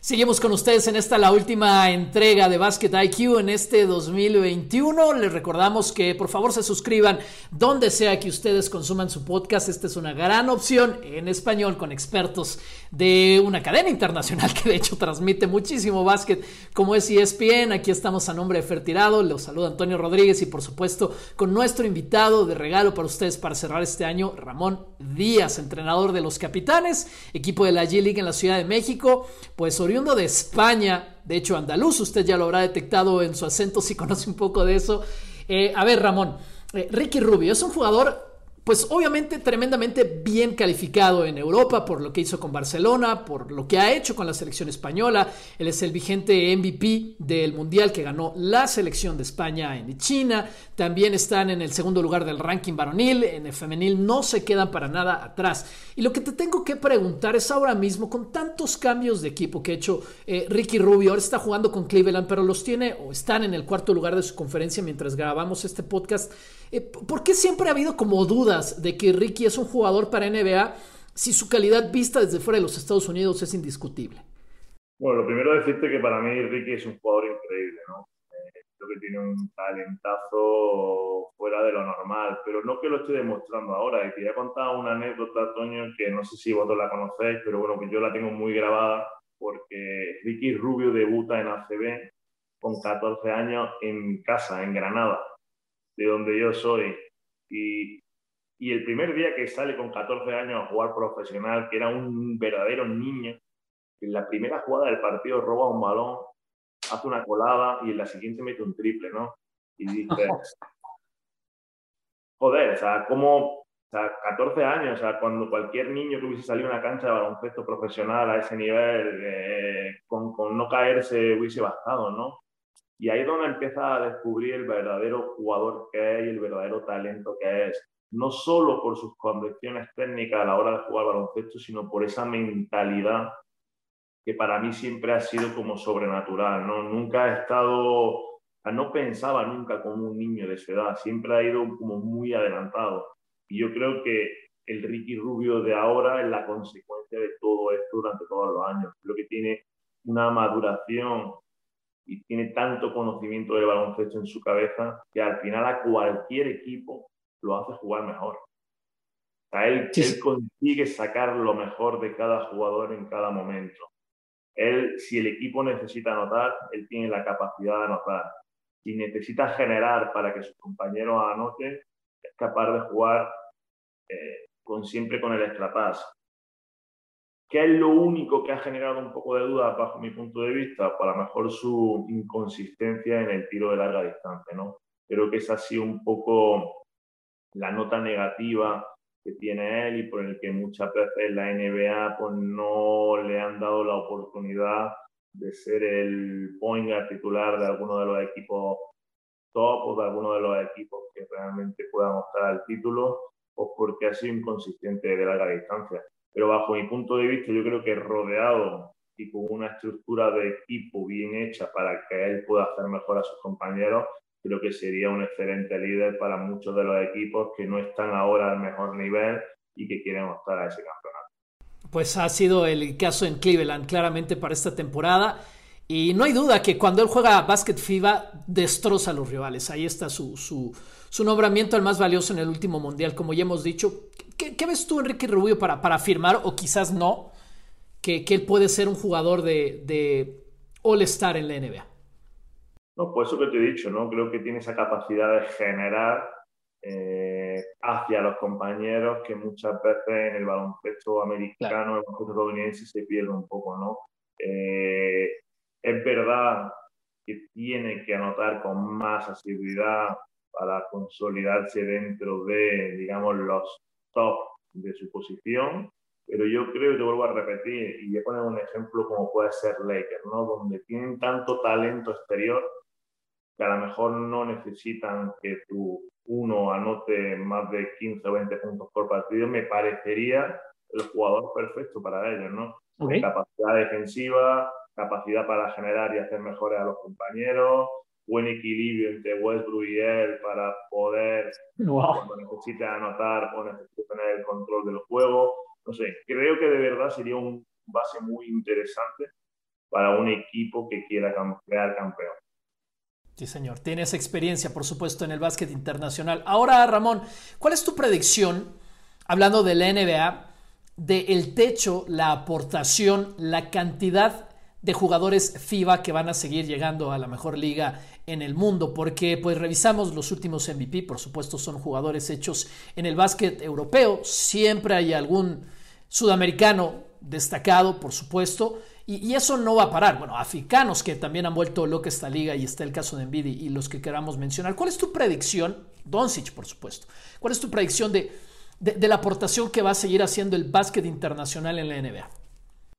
Seguimos 0.06 0.38
con 0.38 0.52
ustedes 0.52 0.86
en 0.86 0.94
esta 0.94 1.18
la 1.18 1.32
última 1.32 1.90
entrega 1.90 2.48
de 2.48 2.58
Basket 2.58 2.92
IQ 2.94 3.40
en 3.40 3.48
este 3.48 3.86
2021. 3.86 5.14
Les 5.14 5.32
recordamos 5.32 5.90
que 5.90 6.14
por 6.14 6.28
favor 6.28 6.52
se 6.52 6.62
suscriban 6.62 7.18
donde 7.50 7.90
sea 7.90 8.20
que 8.20 8.28
ustedes 8.28 8.70
consuman 8.70 9.10
su 9.10 9.24
podcast. 9.24 9.68
Esta 9.68 9.88
es 9.88 9.96
una 9.96 10.12
gran 10.12 10.48
opción 10.48 11.00
en 11.02 11.26
español 11.26 11.76
con 11.76 11.90
expertos 11.90 12.60
de 12.92 13.42
una 13.44 13.64
cadena 13.64 13.88
internacional 13.88 14.54
que 14.54 14.68
de 14.68 14.76
hecho 14.76 14.96
transmite 14.96 15.48
muchísimo 15.48 16.04
básquet 16.04 16.44
como 16.72 16.94
es 16.94 17.10
ESPN. 17.10 17.72
Aquí 17.72 17.90
estamos 17.90 18.28
a 18.28 18.34
nombre 18.34 18.60
de 18.60 18.68
Fertirado. 18.68 19.24
Los 19.24 19.42
saluda 19.42 19.66
Antonio 19.66 19.98
Rodríguez 19.98 20.40
y 20.40 20.46
por 20.46 20.62
supuesto 20.62 21.16
con 21.34 21.52
nuestro 21.52 21.84
invitado 21.84 22.46
de 22.46 22.54
regalo 22.54 22.94
para 22.94 23.06
ustedes 23.06 23.38
para 23.38 23.56
cerrar 23.56 23.82
este 23.82 24.04
año, 24.04 24.34
Ramón 24.36 24.86
Díaz, 25.00 25.58
entrenador 25.58 26.12
de 26.12 26.20
los 26.20 26.38
Capitanes, 26.38 27.08
equipo 27.32 27.64
de 27.64 27.72
la 27.72 27.84
G-League 27.84 28.20
en 28.20 28.24
la 28.24 28.32
Ciudad 28.32 28.56
de 28.56 28.64
México. 28.64 29.26
Pues 29.56 29.80
de 30.04 30.24
España, 30.26 31.16
de 31.24 31.36
hecho 31.36 31.56
andaluz, 31.56 32.00
usted 32.00 32.24
ya 32.24 32.36
lo 32.36 32.44
habrá 32.44 32.60
detectado 32.60 33.22
en 33.22 33.34
su 33.34 33.46
acento 33.46 33.80
si 33.80 33.94
conoce 33.96 34.28
un 34.28 34.36
poco 34.36 34.64
de 34.64 34.76
eso. 34.76 35.02
Eh, 35.48 35.72
a 35.74 35.84
ver, 35.84 36.02
Ramón, 36.02 36.36
eh, 36.74 36.88
Ricky 36.90 37.20
Rubio 37.20 37.52
es 37.52 37.62
un 37.62 37.70
jugador 37.70 38.26
pues 38.66 38.88
obviamente 38.90 39.38
tremendamente 39.38 40.02
bien 40.02 40.56
calificado 40.56 41.24
en 41.24 41.38
Europa 41.38 41.84
por 41.84 42.00
lo 42.00 42.12
que 42.12 42.22
hizo 42.22 42.40
con 42.40 42.50
Barcelona, 42.50 43.24
por 43.24 43.52
lo 43.52 43.68
que 43.68 43.78
ha 43.78 43.92
hecho 43.92 44.16
con 44.16 44.26
la 44.26 44.34
selección 44.34 44.68
española. 44.68 45.28
Él 45.56 45.68
es 45.68 45.82
el 45.82 45.92
vigente 45.92 46.56
MVP 46.56 47.14
del 47.20 47.52
Mundial 47.52 47.92
que 47.92 48.02
ganó 48.02 48.32
la 48.34 48.66
selección 48.66 49.16
de 49.16 49.22
España 49.22 49.78
en 49.78 49.96
China. 49.98 50.50
También 50.74 51.14
están 51.14 51.50
en 51.50 51.62
el 51.62 51.70
segundo 51.70 52.02
lugar 52.02 52.24
del 52.24 52.40
ranking 52.40 52.74
varonil. 52.74 53.22
En 53.22 53.46
el 53.46 53.52
femenil 53.52 54.04
no 54.04 54.24
se 54.24 54.44
quedan 54.44 54.72
para 54.72 54.88
nada 54.88 55.24
atrás. 55.24 55.66
Y 55.94 56.02
lo 56.02 56.12
que 56.12 56.20
te 56.20 56.32
tengo 56.32 56.64
que 56.64 56.74
preguntar 56.74 57.36
es 57.36 57.48
ahora 57.52 57.76
mismo, 57.76 58.10
con 58.10 58.32
cambios 58.74 59.20
de 59.20 59.28
equipo 59.28 59.62
que 59.62 59.72
ha 59.72 59.74
hecho 59.74 60.00
eh, 60.26 60.46
Ricky 60.48 60.78
Rubio, 60.78 61.10
ahora 61.10 61.20
está 61.20 61.38
jugando 61.38 61.70
con 61.70 61.86
Cleveland, 61.86 62.26
pero 62.26 62.42
los 62.42 62.64
tiene 62.64 62.94
o 62.94 63.12
están 63.12 63.44
en 63.44 63.52
el 63.52 63.66
cuarto 63.66 63.92
lugar 63.92 64.16
de 64.16 64.22
su 64.22 64.34
conferencia 64.34 64.82
mientras 64.82 65.14
grabamos 65.14 65.66
este 65.66 65.82
podcast. 65.82 66.32
Eh, 66.72 66.80
¿Por 66.80 67.22
qué 67.22 67.34
siempre 67.34 67.68
ha 67.68 67.72
habido 67.72 67.98
como 67.98 68.24
dudas 68.24 68.80
de 68.80 68.96
que 68.96 69.12
Ricky 69.12 69.44
es 69.44 69.58
un 69.58 69.66
jugador 69.66 70.08
para 70.08 70.30
NBA 70.30 70.74
si 71.12 71.34
su 71.34 71.50
calidad 71.50 71.92
vista 71.92 72.20
desde 72.20 72.40
fuera 72.40 72.56
de 72.56 72.62
los 72.62 72.78
Estados 72.78 73.10
Unidos 73.10 73.42
es 73.42 73.52
indiscutible? 73.52 74.22
Bueno, 74.98 75.20
lo 75.20 75.26
primero 75.26 75.54
decirte 75.54 75.90
que 75.90 75.98
para 75.98 76.22
mí 76.22 76.40
Ricky 76.48 76.72
es 76.72 76.86
un 76.86 76.98
jugador 76.98 77.24
increíble, 77.26 77.80
¿no? 77.88 78.08
Que 78.88 79.00
tiene 79.00 79.18
un 79.18 79.50
talentazo 79.54 81.32
fuera 81.36 81.62
de 81.62 81.72
lo 81.72 81.84
normal, 81.84 82.38
pero 82.44 82.62
no 82.62 82.80
que 82.80 82.88
lo 82.88 82.98
esté 82.98 83.12
demostrando 83.12 83.74
ahora. 83.74 84.06
Y 84.06 84.12
quería 84.12 84.34
contar 84.34 84.76
una 84.76 84.92
anécdota, 84.92 85.54
Toño, 85.54 85.86
que 85.96 86.10
no 86.10 86.24
sé 86.24 86.36
si 86.36 86.52
vosotros 86.52 86.78
la 86.78 86.90
conocéis, 86.90 87.40
pero 87.44 87.58
bueno, 87.58 87.78
que 87.78 87.90
yo 87.90 88.00
la 88.00 88.12
tengo 88.12 88.30
muy 88.30 88.54
grabada 88.54 89.08
porque 89.38 90.20
Ricky 90.24 90.54
Rubio 90.54 90.92
debuta 90.92 91.40
en 91.40 91.48
ACB 91.48 92.10
con 92.58 92.80
14 92.80 93.30
años 93.30 93.70
en 93.82 94.22
casa, 94.22 94.62
en 94.62 94.72
Granada 94.72 95.20
de 95.96 96.06
donde 96.06 96.38
yo 96.38 96.52
soy. 96.52 96.94
Y, 97.50 98.00
y 98.58 98.72
el 98.72 98.84
primer 98.84 99.14
día 99.14 99.34
que 99.34 99.46
sale 99.46 99.76
con 99.76 99.90
14 99.90 100.32
años 100.34 100.62
a 100.62 100.66
jugar 100.66 100.94
profesional, 100.94 101.68
que 101.70 101.76
era 101.76 101.88
un 101.88 102.38
verdadero 102.38 102.86
niño, 102.86 103.38
en 104.00 104.12
la 104.12 104.28
primera 104.28 104.60
jugada 104.60 104.90
del 104.90 105.00
partido 105.00 105.40
roba 105.40 105.70
un 105.70 105.80
balón, 105.80 106.18
hace 106.92 107.06
una 107.06 107.24
colada 107.24 107.80
y 107.84 107.90
en 107.90 107.98
la 107.98 108.06
siguiente 108.06 108.42
mete 108.42 108.62
un 108.62 108.74
triple, 108.74 109.10
¿no? 109.10 109.34
Y 109.78 109.86
dices, 109.86 110.56
joder, 112.38 112.74
o 112.74 112.76
sea, 112.76 113.06
como 113.06 113.66
o 113.86 113.90
sea, 113.90 114.12
14 114.30 114.64
años, 114.64 114.98
o 114.98 115.00
sea, 115.00 115.20
cuando 115.20 115.48
cualquier 115.48 115.90
niño 115.90 116.18
que 116.18 116.26
hubiese 116.26 116.42
salido 116.42 116.68
a 116.68 116.72
una 116.72 116.82
cancha 116.82 117.06
de 117.06 117.12
baloncesto 117.12 117.64
profesional 117.64 118.28
a 118.30 118.38
ese 118.38 118.56
nivel, 118.56 119.20
eh, 119.22 119.98
con, 120.06 120.32
con, 120.32 120.56
no 120.56 120.68
caerse 120.68 121.34
hubiese 121.34 121.60
bastado, 121.60 122.10
¿no? 122.10 122.40
Y 122.98 123.10
ahí 123.10 123.20
es 123.20 123.26
donde 123.26 123.46
empieza 123.46 123.94
a 123.94 124.00
descubrir 124.08 124.54
el 124.54 124.66
verdadero 124.66 125.34
jugador 125.36 125.88
que 125.92 126.18
es 126.18 126.26
y 126.26 126.30
el 126.30 126.40
verdadero 126.40 126.84
talento 126.84 127.36
que 127.40 127.68
es. 127.68 127.88
No 128.10 128.30
solo 128.30 128.82
por 128.82 128.96
sus 128.96 129.16
condiciones 129.16 129.88
técnicas 129.94 130.40
a 130.40 130.46
la 130.46 130.56
hora 130.56 130.70
de 130.72 130.84
jugar 130.84 131.06
baloncesto, 131.06 131.58
sino 131.58 131.88
por 131.88 132.04
esa 132.04 132.24
mentalidad 132.24 133.28
que 134.26 134.34
para 134.34 134.58
mí 134.58 134.72
siempre 134.72 135.12
ha 135.12 135.20
sido 135.20 135.54
como 135.54 135.76
sobrenatural. 135.76 136.66
¿no? 136.66 136.82
Nunca 136.82 137.24
ha 137.24 137.42
estado, 137.42 138.40
no 138.64 138.92
pensaba 138.92 139.46
nunca 139.46 139.80
como 139.80 140.10
un 140.10 140.18
niño 140.18 140.48
de 140.48 140.58
su 140.58 140.72
edad, 140.72 140.96
siempre 140.96 141.36
ha 141.36 141.42
ido 141.44 141.64
como 141.78 142.00
muy 142.00 142.34
adelantado. 142.34 143.06
Y 143.48 143.60
yo 143.60 143.72
creo 143.72 144.02
que 144.02 144.28
el 144.66 144.82
Ricky 144.82 145.16
Rubio 145.16 145.62
de 145.62 145.72
ahora 145.74 146.20
es 146.22 146.28
la 146.28 146.44
consecuencia 146.44 147.20
de 147.20 147.30
todo 147.40 147.70
esto 147.70 147.98
durante 147.98 148.24
todos 148.28 148.52
los 148.52 148.66
años. 148.66 148.92
Creo 149.00 149.14
que 149.14 149.26
tiene 149.26 149.62
una 150.06 150.28
maduración 150.30 151.32
y 152.04 152.20
tiene 152.24 152.46
tanto 152.48 152.92
conocimiento 152.92 153.54
del 153.54 153.66
baloncesto 153.66 154.18
en 154.18 154.26
su 154.26 154.40
cabeza 154.40 155.00
que 155.12 155.22
al 155.22 155.38
final 155.40 155.64
a 155.64 155.82
cualquier 155.82 156.48
equipo 156.48 157.06
lo 157.42 157.56
hace 157.58 157.74
jugar 157.74 158.04
mejor. 158.04 158.34
O 158.34 159.48
sea, 159.52 159.68
él, 159.68 159.88
consigue 160.20 160.86
sacar 160.86 161.36
lo 161.36 161.54
mejor 161.54 162.00
de 162.00 162.16
cada 162.16 162.46
jugador 162.46 162.92
en 162.92 163.06
cada 163.06 163.30
momento. 163.30 163.86
Él, 164.56 164.98
si 164.98 165.18
el 165.18 165.26
equipo 165.26 165.62
necesita 165.62 166.12
anotar, 166.12 166.54
él 166.72 166.88
tiene 166.88 167.08
la 167.08 167.24
capacidad 167.24 167.78
de 167.78 167.84
anotar. 167.84 168.32
Si 168.82 168.96
necesita 168.96 169.50
generar 169.50 170.12
para 170.12 170.32
que 170.32 170.42
sus 170.42 170.56
compañeros 170.56 171.22
anoten, 171.32 171.78
es 172.22 172.36
capaz 172.36 172.72
de 172.72 172.80
jugar 172.88 173.30
eh, 174.08 174.46
con, 174.64 174.84
siempre 174.84 175.20
con 175.20 175.32
el 175.34 175.42
extrapass 175.42 176.04
¿Qué 177.48 177.64
es 177.64 177.70
lo 177.70 177.90
único 177.90 178.42
que 178.42 178.52
ha 178.52 178.58
generado 178.58 178.98
un 178.98 179.12
poco 179.12 179.36
de 179.36 179.46
duda 179.46 179.70
bajo 179.76 180.00
mi 180.00 180.10
punto 180.10 180.40
de 180.40 180.50
vista? 180.50 180.98
Para 180.98 181.14
mejor 181.14 181.50
su 181.52 182.04
inconsistencia 182.08 183.20
en 183.20 183.30
el 183.30 183.48
tiro 183.48 183.70
de 183.70 183.76
larga 183.76 184.02
distancia, 184.02 184.56
¿no? 184.56 184.78
Creo 185.08 185.30
que 185.30 185.36
ha 185.36 185.56
sido 185.56 185.84
un 185.84 186.02
poco 186.02 186.82
la 187.54 187.70
nota 187.70 188.00
negativa 188.00 188.84
que 189.26 189.32
tiene 189.32 189.88
él 189.88 189.98
y 189.98 190.02
por 190.04 190.24
el 190.24 190.38
que 190.38 190.52
muchas 190.52 190.92
veces 190.94 191.32
la 191.32 191.52
NBA 191.52 192.16
pues, 192.16 192.32
no 192.36 193.20
le 193.22 193.40
han 193.40 193.58
dado 193.58 193.82
la 193.82 193.96
oportunidad 193.96 194.92
de 195.32 195.52
ser 195.52 195.82
el 195.82 196.56
point 196.60 196.88
titular 197.08 197.58
de 197.58 197.66
alguno 197.66 197.98
de 197.98 198.06
los 198.06 198.22
equipos 198.22 198.78
top 199.52 199.86
o 199.86 199.96
de 200.00 200.04
alguno 200.06 200.34
de 200.34 200.40
los 200.40 200.64
equipos 200.70 201.00
que 201.12 201.26
realmente 201.28 201.84
puedan 201.90 202.14
mostrar 202.14 202.54
el 202.54 202.60
título 202.66 203.18
o 203.56 203.74
porque 203.76 204.06
ha 204.06 204.14
sido 204.14 204.34
inconsistente 204.34 205.16
de 205.16 205.24
larga 205.24 205.48
distancia. 205.48 206.02
Pero 206.32 206.48
bajo 206.48 206.74
mi 206.74 206.86
punto 206.86 207.16
de 207.16 207.26
vista 207.26 207.52
yo 207.52 207.64
creo 207.64 207.82
que 207.82 207.94
rodeado 207.96 208.92
y 209.18 209.30
con 209.30 209.46
una 209.48 209.68
estructura 209.68 210.30
de 210.30 210.50
equipo 210.50 211.06
bien 211.06 211.34
hecha 211.34 211.70
para 211.72 212.06
que 212.08 212.24
él 212.24 212.44
pueda 212.46 212.64
hacer 212.64 212.84
mejor 212.86 213.18
a 213.18 213.24
sus 213.24 213.40
compañeros, 213.42 214.06
creo 214.46 214.60
que 214.60 214.72
sería 214.72 215.10
un 215.10 215.22
excelente 215.22 215.78
líder 215.78 216.18
para 216.18 216.36
muchos 216.36 216.74
de 216.74 216.84
los 216.84 216.96
equipos 217.08 217.48
que 217.56 217.66
no 217.66 217.78
están 217.78 218.10
ahora 218.14 218.52
al 218.52 218.60
mejor 218.60 218.96
nivel 218.96 219.38
y 219.74 219.86
que 219.88 220.02
quieren 220.02 220.24
optar 220.24 220.58
a 220.58 220.66
ese 220.68 220.82
campeonato. 220.82 221.90
Pues 221.90 222.16
ha 222.16 222.28
sido 222.28 222.66
el 222.66 222.96
caso 222.96 223.26
en 223.26 223.38
Cleveland, 223.38 223.86
claramente 223.86 224.36
para 224.36 224.54
esta 224.54 224.74
temporada. 224.74 225.44
Y 225.88 226.14
no 226.14 226.24
hay 226.24 226.32
duda 226.32 226.62
que 226.62 226.76
cuando 226.76 227.02
él 227.02 227.08
juega 227.08 227.42
Basket 227.42 227.76
FIBA 227.76 228.32
destroza 228.46 229.12
a 229.12 229.14
los 229.14 229.30
rivales. 229.30 229.70
Ahí 229.70 229.86
está 229.86 230.08
su, 230.08 230.36
su, 230.36 231.24
nombramiento 231.24 231.76
el 231.76 231.82
más 231.82 231.98
valioso 231.98 232.32
en 232.32 232.40
el 232.40 232.48
último 232.48 232.80
mundial, 232.80 233.14
como 233.14 233.32
ya 233.32 233.42
hemos 233.42 233.62
dicho. 233.62 234.08
¿Qué, 234.36 234.66
ves 234.66 234.86
tú, 234.86 235.00
Enrique 235.00 235.26
Rubio, 235.28 235.58
para, 235.58 235.80
para 235.80 235.94
afirmar, 235.94 236.40
o 236.42 236.56
quizás 236.56 236.92
no, 236.92 237.30
que, 238.00 238.24
que 238.24 238.34
él 238.34 238.42
puede 238.42 238.68
ser 238.68 238.88
un 238.88 238.96
jugador 238.96 239.42
de, 239.42 239.82
de 239.86 240.44
All-Star 240.82 241.36
en 241.36 241.48
la 241.48 241.60
NBA? 241.60 241.95
No, 242.96 243.12
pues 243.12 243.28
eso 243.28 243.38
que 243.38 243.48
te 243.48 243.58
he 243.58 243.72
dicho, 243.72 243.90
¿no? 243.90 244.08
Creo 244.08 244.30
que 244.30 244.38
tiene 244.38 244.58
esa 244.58 244.74
capacidad 244.74 245.40
de 245.40 245.46
generar 245.48 246.30
eh, 246.82 247.62
hacia 247.82 248.22
los 248.22 248.38
compañeros 248.38 249.22
que 249.26 249.34
muchas 249.34 249.82
veces 249.82 250.06
en 250.08 250.36
el 250.36 250.46
baloncesto 250.46 251.22
americano, 251.22 251.96
el 251.96 252.02
baloncesto 252.04 252.32
estadounidense 252.32 252.86
se 252.86 253.02
pierde 253.04 253.28
un 253.28 253.46
poco, 253.46 253.76
¿no? 253.76 253.98
Eh, 254.38 255.30
es 255.82 256.04
verdad 256.04 256.72
que 257.26 257.48
tiene 257.52 258.04
que 258.04 258.14
anotar 258.14 258.62
con 258.62 258.96
más 258.96 259.28
asiduidad 259.28 260.16
para 260.50 260.86
consolidarse 260.90 261.84
dentro 261.84 262.44
de, 262.44 262.92
digamos, 262.96 263.36
los 263.36 263.78
top 264.14 264.38
de 264.72 264.94
su 264.94 265.10
posición, 265.10 265.90
pero 266.26 266.46
yo 266.46 266.72
creo, 266.72 266.92
y 266.92 266.96
te 266.96 267.02
vuelvo 267.02 267.24
a 267.24 267.32
repetir, 267.32 268.00
y 268.00 268.10
voy 268.10 268.20
a 268.20 268.24
poner 268.24 268.42
un 268.42 268.58
ejemplo 268.58 269.06
como 269.06 269.30
puede 269.32 269.52
ser 269.52 269.76
Lakers, 269.80 270.24
¿no? 270.24 270.44
Donde 270.44 270.80
tienen 270.80 271.18
tanto 271.18 271.60
talento 271.60 272.12
exterior 272.12 272.64
que 273.56 273.64
a 273.64 273.68
lo 273.68 273.86
mejor 273.86 274.12
no 274.12 274.44
necesitan 274.44 275.32
que 275.42 275.58
tu 275.68 276.00
uno 276.28 276.72
anote 276.72 277.36
más 277.36 277.70
de 277.70 277.88
15 277.98 278.28
o 278.28 278.32
20 278.32 278.56
puntos 278.56 278.88
por 278.92 279.08
partido, 279.08 279.46
me 279.46 279.62
parecería 279.62 280.60
el 280.90 281.02
jugador 281.08 281.52
perfecto 281.54 282.02
para 282.02 282.28
ellos, 282.32 282.50
¿no? 282.52 282.76
Capacidad 283.20 283.74
defensiva, 283.76 284.72
capacidad 284.94 285.46
para 285.46 285.70
generar 285.72 286.14
y 286.14 286.18
hacer 286.18 286.40
mejores 286.40 286.80
a 286.80 286.84
los 286.84 286.98
compañeros, 287.00 287.88
buen 288.26 288.46
equilibrio 288.48 289.10
entre 289.10 289.40
Westbrook 289.40 289.84
y 289.84 290.00
él 290.00 290.38
para 290.40 290.74
poder, 290.90 291.50
cuando 291.76 292.36
necesite 292.36 292.84
anotar 292.84 293.54
o 293.54 293.64
necesite 293.64 294.02
tener 294.08 294.38
el 294.38 294.44
control 294.44 294.84
del 294.86 294.98
juego. 294.98 295.54
No 295.86 295.92
sé, 295.92 296.16
creo 296.26 296.58
que 296.58 296.66
de 296.68 296.78
verdad 296.78 297.10
sería 297.10 297.36
un 297.36 297.64
base 297.86 298.20
muy 298.20 298.48
interesante 298.48 299.26
para 299.88 300.18
un 300.18 300.28
equipo 300.28 300.88
que 300.88 301.04
quiera 301.06 301.32
crear 301.66 301.94
campeón. 301.94 302.34
Sí, 303.36 303.46
señor. 303.46 303.80
Tienes 303.80 304.14
experiencia, 304.14 304.72
por 304.72 304.86
supuesto, 304.86 305.26
en 305.26 305.30
el 305.30 305.38
básquet 305.38 305.70
internacional. 305.70 306.42
Ahora, 306.46 306.86
Ramón, 306.86 307.20
¿cuál 307.58 307.74
es 307.74 307.84
tu 307.84 307.94
predicción, 307.94 308.72
hablando 309.26 309.62
de 309.62 309.74
la 309.74 309.92
NBA, 309.92 310.54
del 310.96 311.26
el 311.28 311.54
techo, 311.54 312.06
la 312.08 312.32
aportación, 312.32 313.34
la 313.36 313.68
cantidad 313.68 314.48
de 314.80 314.92
jugadores 314.94 315.52
FIBA 315.58 316.02
que 316.02 316.12
van 316.12 316.30
a 316.30 316.34
seguir 316.34 316.64
llegando 316.64 317.12
a 317.12 317.18
la 317.18 317.26
mejor 317.26 317.58
liga 317.58 318.00
en 318.26 318.40
el 318.40 318.54
mundo? 318.54 318.94
Porque, 318.94 319.36
pues, 319.36 319.58
revisamos 319.58 320.14
los 320.14 320.32
últimos 320.32 320.66
MVP, 320.66 321.02
por 321.02 321.18
supuesto, 321.18 321.58
son 321.58 321.78
jugadores 321.78 322.30
hechos 322.30 322.68
en 322.96 323.04
el 323.04 323.16
básquet 323.16 323.60
europeo. 323.60 324.20
Siempre 324.24 324.94
hay 324.94 325.12
algún 325.12 325.66
sudamericano 326.08 327.04
destacado, 327.20 328.00
por 328.00 328.12
supuesto 328.12 328.78
y, 329.08 329.34
eso 329.34 329.56
no 329.56 329.76
va 329.76 329.84
a 329.84 329.90
parar. 329.90 330.18
Bueno, 330.18 330.36
africanos 330.36 331.04
que 331.04 331.14
también 331.14 331.46
han 331.46 331.54
vuelto 331.54 331.86
loca 331.86 332.08
esta 332.08 332.28
liga 332.28 332.56
y 332.56 332.64
está 332.64 332.82
el 332.82 332.92
caso 332.92 333.16
de 333.16 333.22
Envidi 333.22 333.64
y 333.64 333.68
los 333.68 333.88
que 333.88 334.02
queramos 334.02 334.36
mencionar. 334.36 334.74
¿Cuál 334.74 334.88
es 334.88 334.98
tu 334.98 335.12
predicción? 335.12 335.76
Doncic, 336.04 336.52
por 336.52 336.66
supuesto. 336.66 337.06
¿Cuál 337.38 337.52
es 337.52 337.60
tu 337.60 337.70
predicción 337.70 338.12
de, 338.12 338.32
de, 338.80 339.08
la 339.08 339.16
aportación 339.16 339.70
que 339.70 339.82
va 339.82 339.90
a 339.90 339.94
seguir 339.94 340.22
haciendo 340.22 340.56
el 340.56 340.64
básquet 340.64 341.04
internacional 341.04 341.78
en 341.78 341.88
la 341.88 342.02
NBA? 342.02 342.28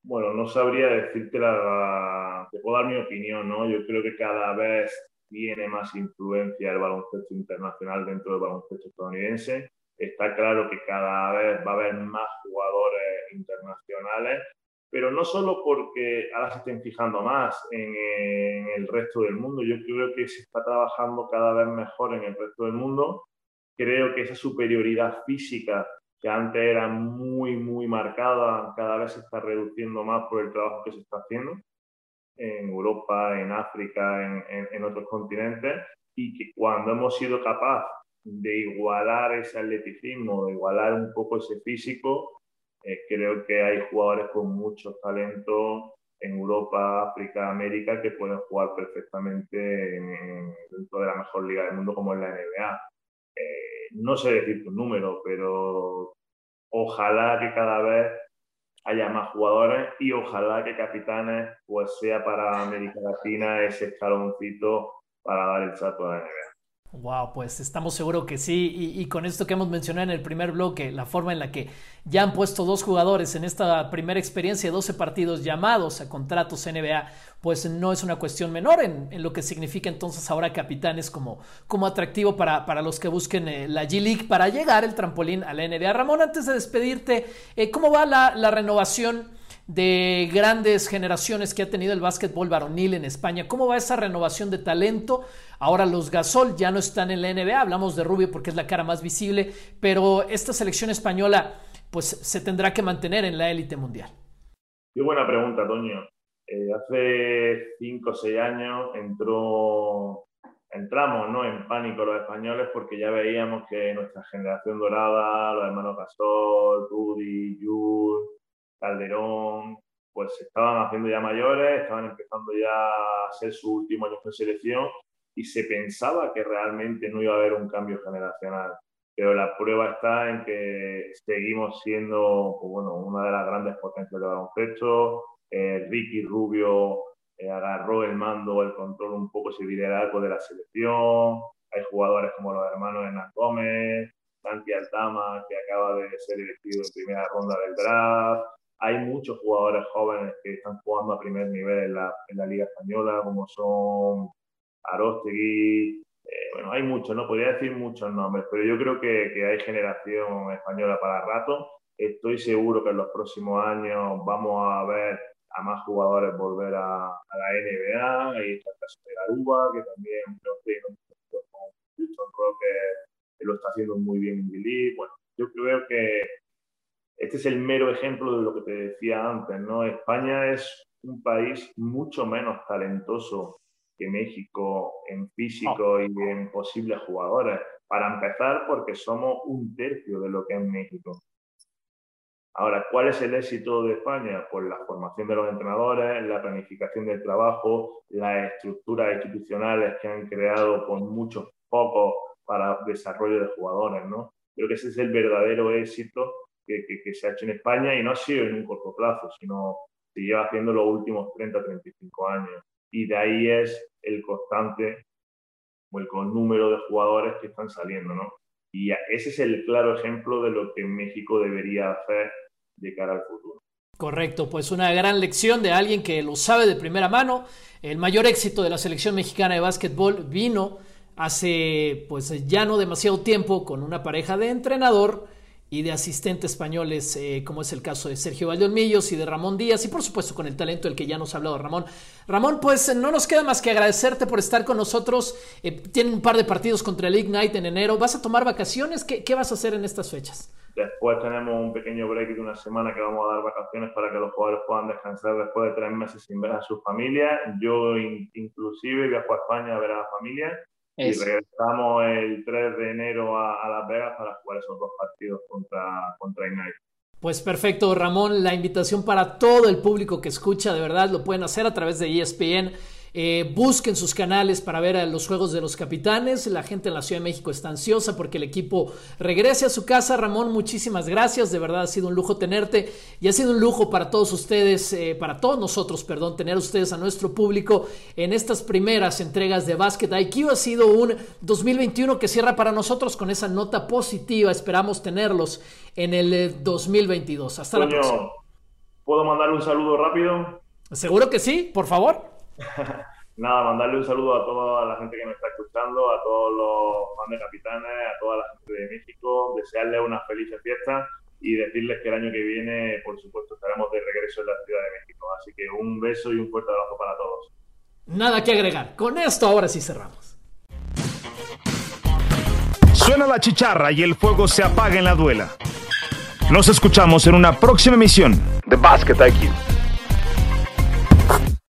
Bueno, 0.03 0.33
no 0.33 0.47
sabría 0.47 0.87
decirte 0.87 1.39
la... 1.39 2.47
Te 2.51 2.59
puedo 2.59 2.77
dar 2.77 2.85
mi 2.85 2.97
opinión, 2.97 3.49
¿no? 3.49 3.69
Yo 3.69 3.85
creo 3.85 4.01
que 4.01 4.15
cada 4.15 4.53
vez 4.55 4.89
tiene 5.29 5.67
más 5.67 5.93
influencia 5.93 6.71
el 6.71 6.77
baloncesto 6.79 7.33
internacional 7.33 8.05
dentro 8.05 8.31
del 8.31 8.41
baloncesto 8.41 8.87
estadounidense. 8.87 9.69
Está 9.97 10.35
claro 10.35 10.69
que 10.69 10.77
cada 10.87 11.33
vez 11.33 11.59
va 11.67 11.71
a 11.71 11.73
haber 11.73 11.95
más 11.95 12.29
jugadores 12.43 13.33
internacionales 13.33 14.41
pero 14.89 15.11
no 15.11 15.25
solo 15.25 15.61
porque 15.63 16.29
ahora 16.33 16.51
se 16.51 16.59
estén 16.59 16.81
fijando 16.81 17.21
más 17.21 17.67
en, 17.71 17.95
el 18.77 18.87
resto 18.87 19.21
del 19.21 19.35
mundo, 19.35 19.63
yo 19.63 19.75
creo 19.83 20.13
que 20.15 20.27
se 20.27 20.41
está 20.41 20.63
trabajando 20.63 21.27
cada 21.29 21.53
vez 21.53 21.67
mejor 21.67 22.13
en 22.13 22.23
el 22.23 22.35
resto 22.35 22.65
del 22.65 22.73
mundo. 22.73 23.23
Creo 23.75 24.13
que 24.13 24.21
esa 24.21 24.35
superioridad 24.35 25.23
física 25.25 25.87
que 26.19 26.29
antes 26.29 26.61
era 26.61 26.87
muy, 26.87 27.55
muy 27.57 27.87
marcada, 27.87 28.73
cada 28.75 28.97
vez 28.97 29.13
se 29.13 29.19
está 29.19 29.39
reduciendo 29.39 30.03
más 30.03 30.27
por 30.29 30.43
el 30.43 30.51
trabajo 30.51 30.83
que 30.83 30.91
se 30.91 30.99
está 30.99 31.17
haciendo 31.17 31.59
en 32.37 32.69
Europa, 32.69 33.39
en 33.39 33.51
África, 33.51 34.43
en, 34.49 34.67
en 34.71 34.83
otros 34.83 35.07
continentes, 35.09 35.83
y 36.15 36.37
que 36.37 36.51
cuando 36.55 36.91
hemos 36.91 37.17
sido 37.17 37.43
capaces 37.43 37.91
de 38.23 38.57
igualar 38.59 39.33
ese 39.35 39.59
atleticismo, 39.59 40.45
de 40.45 40.53
igualar 40.53 40.93
un 40.93 41.13
poco 41.13 41.37
ese 41.37 41.59
físico, 41.61 42.36
eh, 42.83 42.99
creo 43.07 43.45
que 43.45 43.61
hay 43.61 43.81
jugadores 43.89 44.27
con 44.31 44.55
mucho 44.55 44.95
talento 45.01 45.95
en 46.19 46.37
Europa, 46.37 47.09
África, 47.09 47.49
América 47.49 48.01
que 48.01 48.11
pueden 48.11 48.37
jugar 48.49 48.69
perfectamente 48.75 49.57
dentro 49.57 50.99
de 50.99 51.05
la 51.05 51.15
mejor 51.15 51.45
liga 51.45 51.63
del 51.65 51.75
mundo 51.75 51.93
como 51.93 52.13
es 52.13 52.19
la 52.19 52.29
NBA. 52.29 52.81
Eh, 53.35 53.87
no 53.91 54.17
sé 54.17 54.33
decir 54.33 54.63
tu 54.63 54.71
número, 54.71 55.21
pero 55.23 56.13
ojalá 56.71 57.39
que 57.39 57.53
cada 57.53 57.81
vez 57.81 58.11
haya 58.85 59.09
más 59.09 59.29
jugadores 59.31 59.89
y 59.99 60.11
ojalá 60.11 60.63
que 60.63 60.77
Capitanes 60.77 61.49
pues 61.65 61.97
sea 61.99 62.23
para 62.23 62.63
América 62.63 62.99
Latina 63.01 63.63
ese 63.63 63.85
escaloncito 63.85 64.93
para 65.23 65.45
dar 65.45 65.61
el 65.63 65.75
salto 65.75 66.05
a 66.05 66.17
la 66.17 66.23
NBA. 66.23 66.56
Wow, 66.93 67.33
pues 67.33 67.59
estamos 67.59 67.93
seguros 67.93 68.25
que 68.25 68.37
sí. 68.37 68.93
Y, 68.95 69.05
con 69.07 69.25
esto 69.25 69.45
que 69.45 69.53
hemos 69.53 69.67
mencionado 69.67 70.03
en 70.05 70.09
el 70.11 70.21
primer 70.21 70.53
bloque, 70.53 70.91
la 70.91 71.05
forma 71.05 71.33
en 71.33 71.39
la 71.39 71.51
que 71.51 71.69
ya 72.05 72.23
han 72.23 72.31
puesto 72.31 72.63
dos 72.63 72.81
jugadores 72.81 73.35
en 73.35 73.43
esta 73.43 73.89
primera 73.89 74.19
experiencia, 74.19 74.71
12 74.71 74.93
partidos 74.93 75.43
llamados 75.43 75.99
a 75.99 76.07
contratos 76.07 76.65
NBA, 76.65 77.07
pues 77.41 77.69
no 77.69 77.91
es 77.91 78.03
una 78.03 78.15
cuestión 78.15 78.53
menor 78.53 78.81
en, 78.81 79.09
lo 79.21 79.33
que 79.33 79.41
significa 79.41 79.89
entonces 79.89 80.31
ahora 80.31 80.53
capitanes 80.53 81.11
como, 81.11 81.39
como 81.67 81.85
atractivo 81.85 82.37
para, 82.37 82.65
para 82.65 82.81
los 82.81 83.01
que 83.01 83.09
busquen 83.09 83.49
eh, 83.49 83.67
la 83.67 83.83
G-League 83.83 84.23
para 84.23 84.47
llegar 84.47 84.85
el 84.85 84.95
trampolín 84.95 85.43
a 85.43 85.53
la 85.53 85.67
NBA. 85.67 85.91
Ramón, 85.91 86.21
antes 86.21 86.45
de 86.45 86.53
despedirte, 86.53 87.25
eh, 87.57 87.69
¿cómo 87.69 87.91
va 87.91 88.05
la 88.05 88.49
renovación? 88.51 89.36
De 89.67 90.29
grandes 90.33 90.87
generaciones 90.87 91.53
que 91.53 91.63
ha 91.63 91.69
tenido 91.69 91.91
el 91.91 91.99
básquetbol 91.99 92.47
varonil 92.47 92.93
en 92.93 93.03
España. 93.03 93.47
¿Cómo 93.47 93.67
va 93.67 93.77
esa 93.77 93.97
renovación 93.97 94.49
de 94.49 94.59
talento? 94.59 95.25
Ahora 95.59 95.85
los 95.85 96.09
Gasol 96.09 96.55
ya 96.55 96.71
no 96.71 96.79
están 96.79 97.11
en 97.11 97.21
la 97.21 97.33
NBA, 97.33 97.59
hablamos 97.59 97.95
de 97.95 98.03
Rubio 98.03 98.31
porque 98.31 98.49
es 98.49 98.55
la 98.55 98.67
cara 98.67 98.83
más 98.83 99.03
visible, 99.03 99.51
pero 99.81 100.23
esta 100.23 100.53
selección 100.53 100.89
española 100.89 101.59
pues 101.91 102.05
se 102.05 102.41
tendrá 102.41 102.73
que 102.73 102.81
mantener 102.81 103.25
en 103.25 103.37
la 103.37 103.51
élite 103.51 103.75
mundial. 103.75 104.09
Qué 104.93 105.01
buena 105.01 105.27
pregunta, 105.27 105.67
Toño. 105.67 106.01
Eh, 106.47 106.69
hace 106.73 107.75
cinco 107.77 108.11
o 108.11 108.13
seis 108.13 108.39
años 108.39 108.91
entró, 108.95 110.27
entramos 110.71 111.29
¿no? 111.29 111.43
en 111.43 111.67
pánico 111.67 112.05
los 112.05 112.21
españoles 112.21 112.69
porque 112.73 112.97
ya 112.97 113.11
veíamos 113.11 113.63
que 113.69 113.93
nuestra 113.93 114.23
generación 114.31 114.79
dorada, 114.79 115.53
los 115.53 115.65
hermanos 115.65 115.97
Gasol, 115.97 116.87
Rudy, 116.89 117.59
Jules, 117.61 118.29
Calderón, 118.79 119.77
pues 120.17 120.31
estaban 120.41 120.83
haciendo 120.83 121.09
ya 121.09 121.19
mayores, 121.19 121.81
estaban 121.81 122.05
empezando 122.05 122.51
ya 122.53 122.89
a 122.89 123.33
ser 123.39 123.53
su 123.53 123.71
último 123.75 124.07
año 124.07 124.15
de 124.25 124.31
selección 124.31 124.87
y 125.35 125.43
se 125.43 125.65
pensaba 125.65 126.33
que 126.33 126.43
realmente 126.43 127.07
no 127.09 127.21
iba 127.21 127.35
a 127.35 127.37
haber 127.37 127.53
un 127.53 127.69
cambio 127.69 128.01
generacional. 128.03 128.71
Pero 129.15 129.35
la 129.35 129.55
prueba 129.55 129.91
está 129.91 130.31
en 130.31 130.43
que 130.43 131.11
seguimos 131.23 131.81
siendo 131.83 132.57
pues 132.59 132.71
bueno, 132.71 132.95
una 132.95 133.25
de 133.25 133.31
las 133.31 133.45
grandes 133.45 133.75
potencias 133.77 134.19
del 134.19 134.27
baloncesto. 134.27 135.23
Eh, 135.51 135.85
Ricky 135.87 136.23
Rubio 136.23 136.97
eh, 137.37 137.51
agarró 137.51 138.03
el 138.03 138.15
mando, 138.15 138.63
el 138.63 138.73
control 138.73 139.13
un 139.13 139.31
poco, 139.31 139.51
ese 139.51 139.65
liderazgo 139.65 140.19
de 140.19 140.29
la 140.29 140.39
selección. 140.39 141.41
Hay 141.73 141.83
jugadores 141.91 142.31
como 142.37 142.53
los 142.53 142.71
hermanos 142.71 143.05
Hernán 143.05 143.31
Gómez, 143.35 144.11
Santi 144.41 144.73
Altama, 144.73 145.45
que 145.47 145.55
acaba 145.55 145.97
de 145.97 146.09
ser 146.17 146.39
elegido 146.39 146.81
en 146.83 146.93
primera 146.95 147.27
ronda 147.31 147.55
del 147.59 147.75
draft 147.75 148.57
hay 148.79 148.97
muchos 148.99 149.39
jugadores 149.39 149.85
jóvenes 149.93 150.33
que 150.43 150.53
están 150.53 150.77
jugando 150.83 151.13
a 151.13 151.19
primer 151.19 151.47
nivel 151.47 151.85
en 151.85 151.93
la, 151.95 152.13
en 152.27 152.37
la 152.37 152.45
Liga 152.45 152.65
Española, 152.65 153.21
como 153.23 153.47
son 153.47 154.29
Arostegui, 154.83 156.01
eh, 156.25 156.49
bueno, 156.53 156.71
hay 156.71 156.83
muchos, 156.83 157.15
no 157.15 157.27
podría 157.27 157.53
decir 157.53 157.71
muchos 157.75 158.11
nombres, 158.13 158.45
pero 158.51 158.63
yo 158.63 158.77
creo 158.77 158.99
que, 158.99 159.31
que, 159.33 159.45
hay 159.45 159.59
generación 159.61 160.51
española 160.51 160.99
para 160.99 161.25
rato 161.25 161.69
Estoy 161.97 162.37
seguro 162.37 162.83
que 162.83 162.91
en 162.91 162.97
los 162.97 163.09
próximos 163.11 163.65
años 163.65 164.23
vamos 164.23 164.61
a 164.71 164.85
ver 164.85 165.19
a 165.49 165.63
más 165.63 165.83
jugadores 165.83 166.37
volver 166.37 166.75
a, 166.75 167.09
la 167.09 167.47
NBA. 167.53 168.31
Ahí 168.37 168.53
está 168.53 168.69
el 168.69 168.77
caso 168.79 168.99
de 169.03 169.13
Garuba, 169.15 169.71
que 169.73 169.81
también 169.81 170.21
creo 170.39 170.55
que 170.63 170.73
que 173.39 173.45
lo 173.45 173.55
está 173.55 173.69
haciendo 173.69 173.97
muy 173.97 174.19
bien 174.19 174.39
en 174.39 174.49
Billy. 174.49 174.95
Bueno, 174.95 175.13
yo 175.37 175.51
creo 175.53 175.87
que 175.87 176.21
este 177.17 177.37
es 177.37 177.45
el 177.47 177.59
mero 177.59 177.89
ejemplo 177.91 178.37
de 178.37 178.43
lo 178.43 178.53
que 178.53 178.61
te 178.61 178.71
decía 178.71 179.27
antes, 179.27 179.59
¿no? 179.59 179.83
España 179.83 180.51
es 180.51 180.87
un 181.03 181.21
país 181.23 181.71
mucho 181.75 182.25
menos 182.25 182.59
talentoso 182.67 183.57
que 183.97 184.07
México 184.07 184.93
en 185.09 185.29
físico 185.31 185.99
y 185.99 186.05
en 186.05 186.51
posibles 186.51 186.99
jugadores. 187.07 187.59
Para 187.87 188.13
empezar, 188.13 188.67
porque 188.67 188.93
somos 188.93 189.39
un 189.45 189.75
tercio 189.75 190.19
de 190.19 190.29
lo 190.29 190.45
que 190.45 190.55
es 190.55 190.61
México. 190.61 191.19
Ahora, 192.53 192.85
¿cuál 192.91 193.07
es 193.07 193.21
el 193.21 193.33
éxito 193.33 193.83
de 193.83 193.93
España? 193.93 194.47
Pues 194.51 194.65
la 194.67 194.85
formación 194.85 195.27
de 195.27 195.35
los 195.35 195.49
entrenadores, 195.49 196.23
la 196.23 196.41
planificación 196.41 197.05
del 197.05 197.23
trabajo, 197.23 198.03
las 198.09 198.53
estructuras 198.53 199.15
institucionales 199.15 199.95
que 200.01 200.07
han 200.07 200.27
creado 200.27 200.85
con 200.85 201.07
muchos 201.09 201.49
pocos 201.69 202.13
para 202.45 202.79
desarrollo 202.85 203.41
de 203.41 203.55
jugadores, 203.55 204.05
¿no? 204.05 204.33
Creo 204.55 204.67
que 204.67 204.73
ese 204.73 204.89
es 204.89 204.97
el 204.97 205.11
verdadero 205.11 205.71
éxito 205.71 206.33
que, 206.67 207.13
se 207.13 207.27
ha 207.27 207.31
hecho 207.31 207.45
en 207.45 207.51
España 207.51 207.95
y 207.95 208.03
no 208.03 208.11
ha 208.11 208.15
sido 208.15 208.45
en 208.45 208.55
un 208.55 208.65
corto 208.65 208.93
plazo, 208.95 209.29
sino 209.39 209.77
se 210.13 210.21
lleva 210.21 210.45
haciendo 210.45 210.73
los 210.73 210.85
últimos 210.85 211.33
30, 211.35 211.63
35 211.63 212.27
años. 212.27 212.63
Y 212.91 213.07
de 213.07 213.17
ahí 213.17 213.49
es 213.49 213.89
el 214.01 214.21
constante 214.21 215.05
o 215.91 215.99
el 215.99 216.07
con 216.07 216.33
número 216.33 216.71
de 216.71 216.77
jugadores 216.89 217.35
que 217.41 217.47
están 217.47 217.69
saliendo, 217.69 218.13
¿no? 218.13 218.33
Y 218.73 218.91
ese 218.91 219.29
es 219.29 219.39
el 219.39 219.63
claro 219.65 219.97
ejemplo 219.97 220.43
de 220.43 220.51
lo 220.51 220.73
que 220.73 220.83
México 220.83 221.39
debería 221.39 221.91
hacer 221.91 222.31
de 222.77 222.93
cara 222.95 223.13
al 223.13 223.23
futuro. 223.23 223.61
Correcto, 223.97 224.49
pues 224.49 224.71
una 224.71 224.93
gran 224.93 225.19
lección 225.19 225.63
de 225.63 225.71
alguien 225.71 226.03
que 226.03 226.21
lo 226.21 226.35
sabe 226.35 226.67
de 226.67 226.75
primera 226.75 227.09
mano. 227.09 227.45
El 227.81 227.97
mayor 227.97 228.27
éxito 228.27 228.61
de 228.61 228.69
la 228.69 228.77
selección 228.77 229.15
mexicana 229.15 229.55
de 229.55 229.61
básquetbol 229.61 230.25
vino 230.29 230.77
hace 231.15 232.05
pues 232.07 232.47
ya 232.47 232.65
no 232.65 232.77
demasiado 232.77 233.21
tiempo 233.21 233.65
con 233.65 233.81
una 233.81 234.03
pareja 234.03 234.37
de 234.37 234.49
entrenador 234.49 235.27
y 235.69 235.81
de 235.81 235.91
asistentes 235.91 236.51
españoles, 236.51 237.15
eh, 237.17 237.43
como 237.45 237.61
es 237.61 237.73
el 237.73 237.81
caso 237.81 238.07
de 238.07 238.15
Sergio 238.15 238.47
Valdolmillos 238.47 239.11
y 239.11 239.17
de 239.17 239.25
Ramón 239.25 239.57
Díaz, 239.57 239.83
y 239.85 239.89
por 239.89 240.01
supuesto 240.01 240.33
con 240.33 240.47
el 240.47 240.55
talento 240.55 240.87
del 240.87 240.95
que 240.95 241.05
ya 241.05 241.17
nos 241.17 241.33
ha 241.33 241.37
hablado 241.37 241.57
Ramón. 241.57 241.85
Ramón, 242.27 242.59
pues 242.61 242.95
no 242.95 243.11
nos 243.11 243.27
queda 243.27 243.43
más 243.43 243.61
que 243.61 243.71
agradecerte 243.71 244.27
por 244.27 244.39
estar 244.39 244.63
con 244.63 244.77
nosotros. 244.77 245.35
Eh, 245.63 245.71
tienen 245.71 246.13
un 246.13 246.21
par 246.21 246.37
de 246.37 246.45
partidos 246.45 246.83
contra 246.83 247.09
el 247.09 247.15
Ignite 247.15 247.57
en 247.57 247.65
enero. 247.65 247.97
¿Vas 247.97 248.15
a 248.15 248.21
tomar 248.21 248.45
vacaciones? 248.45 249.03
¿Qué, 249.03 249.23
¿Qué, 249.23 249.35
vas 249.35 249.51
a 249.51 249.55
hacer 249.55 249.73
en 249.73 249.83
estas 249.83 250.09
fechas? 250.09 250.53
Después 250.73 251.19
tenemos 251.19 251.55
un 251.55 251.73
pequeño 251.73 252.07
break 252.07 252.35
de 252.35 252.39
una 252.39 252.55
semana 252.55 252.93
que 252.93 253.01
vamos 253.01 253.25
a 253.27 253.35
dar 253.35 253.43
vacaciones 253.43 253.91
para 253.93 254.11
que 254.11 254.19
los 254.19 254.31
jugadores 254.33 254.63
puedan 254.67 254.87
descansar 254.87 255.35
después 255.37 255.69
de 255.69 255.75
tres 255.75 255.91
meses 255.91 256.23
sin 256.23 256.39
ver 256.39 256.51
a 256.51 256.61
sus 256.61 256.81
familias. 256.83 257.41
Yo 257.59 257.97
inclusive 257.97 259.07
viajo 259.07 259.33
a 259.33 259.37
España 259.37 259.75
a 259.75 259.79
ver 259.79 259.91
a 259.91 259.97
la 259.97 260.07
familia 260.17 260.57
y 260.97 261.11
regresamos 261.13 262.03
el 262.05 262.43
3 262.43 262.77
de 262.77 262.91
enero 262.91 263.37
a, 263.37 263.69
Las 263.69 263.87
Vegas 263.87 264.15
para 264.17 264.33
jugar 264.41 264.59
esos 264.59 264.79
dos 264.79 264.89
partidos 264.97 265.41
contra, 265.47 266.15
contra 266.17 266.47
Ignite. 266.47 266.75
Pues 267.19 267.41
perfecto, 267.41 267.93
Ramón. 267.93 268.43
La 268.43 268.53
invitación 268.53 269.05
para 269.05 269.37
todo 269.37 269.69
el 269.69 269.77
público 269.77 270.21
que 270.21 270.29
escucha, 270.29 270.73
de 270.73 270.81
verdad, 270.81 271.09
lo 271.09 271.23
pueden 271.23 271.43
hacer 271.43 271.65
a 271.65 271.73
través 271.73 271.99
de 271.99 272.19
ESPN. 272.19 272.73
Eh, 273.13 273.51
busquen 273.55 273.95
sus 273.95 274.13
canales 274.13 274.61
para 274.61 274.79
ver 274.79 274.97
a 274.97 275.05
los 275.05 275.27
juegos 275.27 275.51
de 275.51 275.61
los 275.61 275.75
capitanes. 275.75 276.47
La 276.47 276.63
gente 276.63 276.89
en 276.89 276.95
la 276.95 277.01
Ciudad 277.01 277.21
de 277.21 277.23
México 277.23 277.51
está 277.51 277.69
ansiosa 277.69 278.15
porque 278.15 278.37
el 278.37 278.43
equipo 278.43 278.93
regrese 279.19 279.65
a 279.65 279.69
su 279.69 279.85
casa. 279.85 280.17
Ramón, 280.17 280.51
muchísimas 280.51 281.07
gracias. 281.07 281.51
De 281.51 281.59
verdad 281.59 281.81
ha 281.81 281.87
sido 281.87 282.09
un 282.09 282.15
lujo 282.15 282.37
tenerte 282.37 282.91
y 283.19 283.27
ha 283.27 283.33
sido 283.33 283.51
un 283.51 283.59
lujo 283.59 283.89
para 283.89 284.09
todos 284.09 284.31
ustedes, 284.33 284.93
eh, 284.93 285.15
para 285.19 285.37
todos 285.37 285.57
nosotros, 285.57 286.03
perdón, 286.03 286.35
tener 286.35 286.57
ustedes 286.57 286.93
a 286.93 286.97
nuestro 286.97 287.33
público 287.33 287.87
en 288.15 288.33
estas 288.33 288.61
primeras 288.61 289.19
entregas 289.21 289.65
de 289.65 289.75
Basket 289.75 290.09
IQ. 290.11 290.49
Ha 290.51 290.55
sido 290.55 290.87
un 290.87 291.15
2021 291.41 292.19
que 292.19 292.27
cierra 292.27 292.55
para 292.55 292.71
nosotros 292.71 293.17
con 293.17 293.29
esa 293.29 293.47
nota 293.47 293.87
positiva. 293.87 294.51
Esperamos 294.51 295.01
tenerlos 295.01 295.61
en 295.95 296.13
el 296.13 296.63
2022. 296.63 297.59
Hasta 297.59 297.79
la 297.79 297.89
próxima. 297.89 298.29
¿Puedo 299.03 299.23
mandarle 299.23 299.55
un 299.55 299.61
saludo 299.61 299.97
rápido? 299.97 300.61
Seguro 300.91 301.29
que 301.29 301.39
sí, 301.39 301.71
por 301.73 301.87
favor. 301.87 302.36
Nada, 303.37 303.63
mandarle 303.65 303.97
un 303.97 304.03
saludo 304.03 304.35
a 304.35 304.45
toda 304.45 304.85
la 304.85 304.95
gente 304.97 305.15
que 305.15 305.25
me 305.25 305.31
está 305.33 305.47
escuchando, 305.49 306.09
a 306.11 306.23
todos 306.23 306.53
los 306.57 307.15
fans 307.17 307.29
de 307.29 307.39
Capitanes, 307.45 308.07
a 308.15 308.19
toda 308.19 308.37
la 308.37 308.43
gente 308.53 308.73
de 308.73 308.89
México, 308.89 309.53
desearles 309.57 310.01
una 310.01 310.19
feliz 310.21 310.49
fiesta 310.63 311.07
y 311.39 311.55
decirles 311.55 311.99
que 312.01 312.09
el 312.09 312.15
año 312.15 312.31
que 312.31 312.41
viene, 312.41 312.99
por 313.05 313.19
supuesto, 313.21 313.53
estaremos 313.53 313.91
de 313.91 313.99
regreso 313.99 314.41
en 314.41 314.47
la 314.47 314.53
Ciudad 314.65 314.81
de 314.81 314.99
México. 314.99 315.27
Así 315.39 315.53
que 315.55 315.69
un 315.69 315.99
beso 315.99 316.33
y 316.33 316.39
un 316.39 316.49
fuerte 316.49 316.71
abrazo 316.71 316.97
para 316.97 317.17
todos. 317.17 317.51
Nada 318.07 318.43
que 318.43 318.53
agregar. 318.53 318.95
Con 318.95 319.17
esto 319.19 319.45
ahora 319.45 319.67
sí 319.67 319.81
cerramos. 319.81 320.35
Suena 322.93 323.27
la 323.27 323.39
chicharra 323.39 323.91
y 323.91 324.01
el 324.01 324.15
fuego 324.15 324.47
se 324.47 324.63
apaga 324.63 324.97
en 324.97 325.03
la 325.03 325.13
duela. 325.13 325.51
Nos 326.51 326.69
escuchamos 326.69 327.27
en 327.27 327.35
una 327.35 327.59
próxima 327.59 327.95
emisión 327.95 328.33
de 328.65 328.75
Basket 328.75 329.13
IQ. 329.13 329.51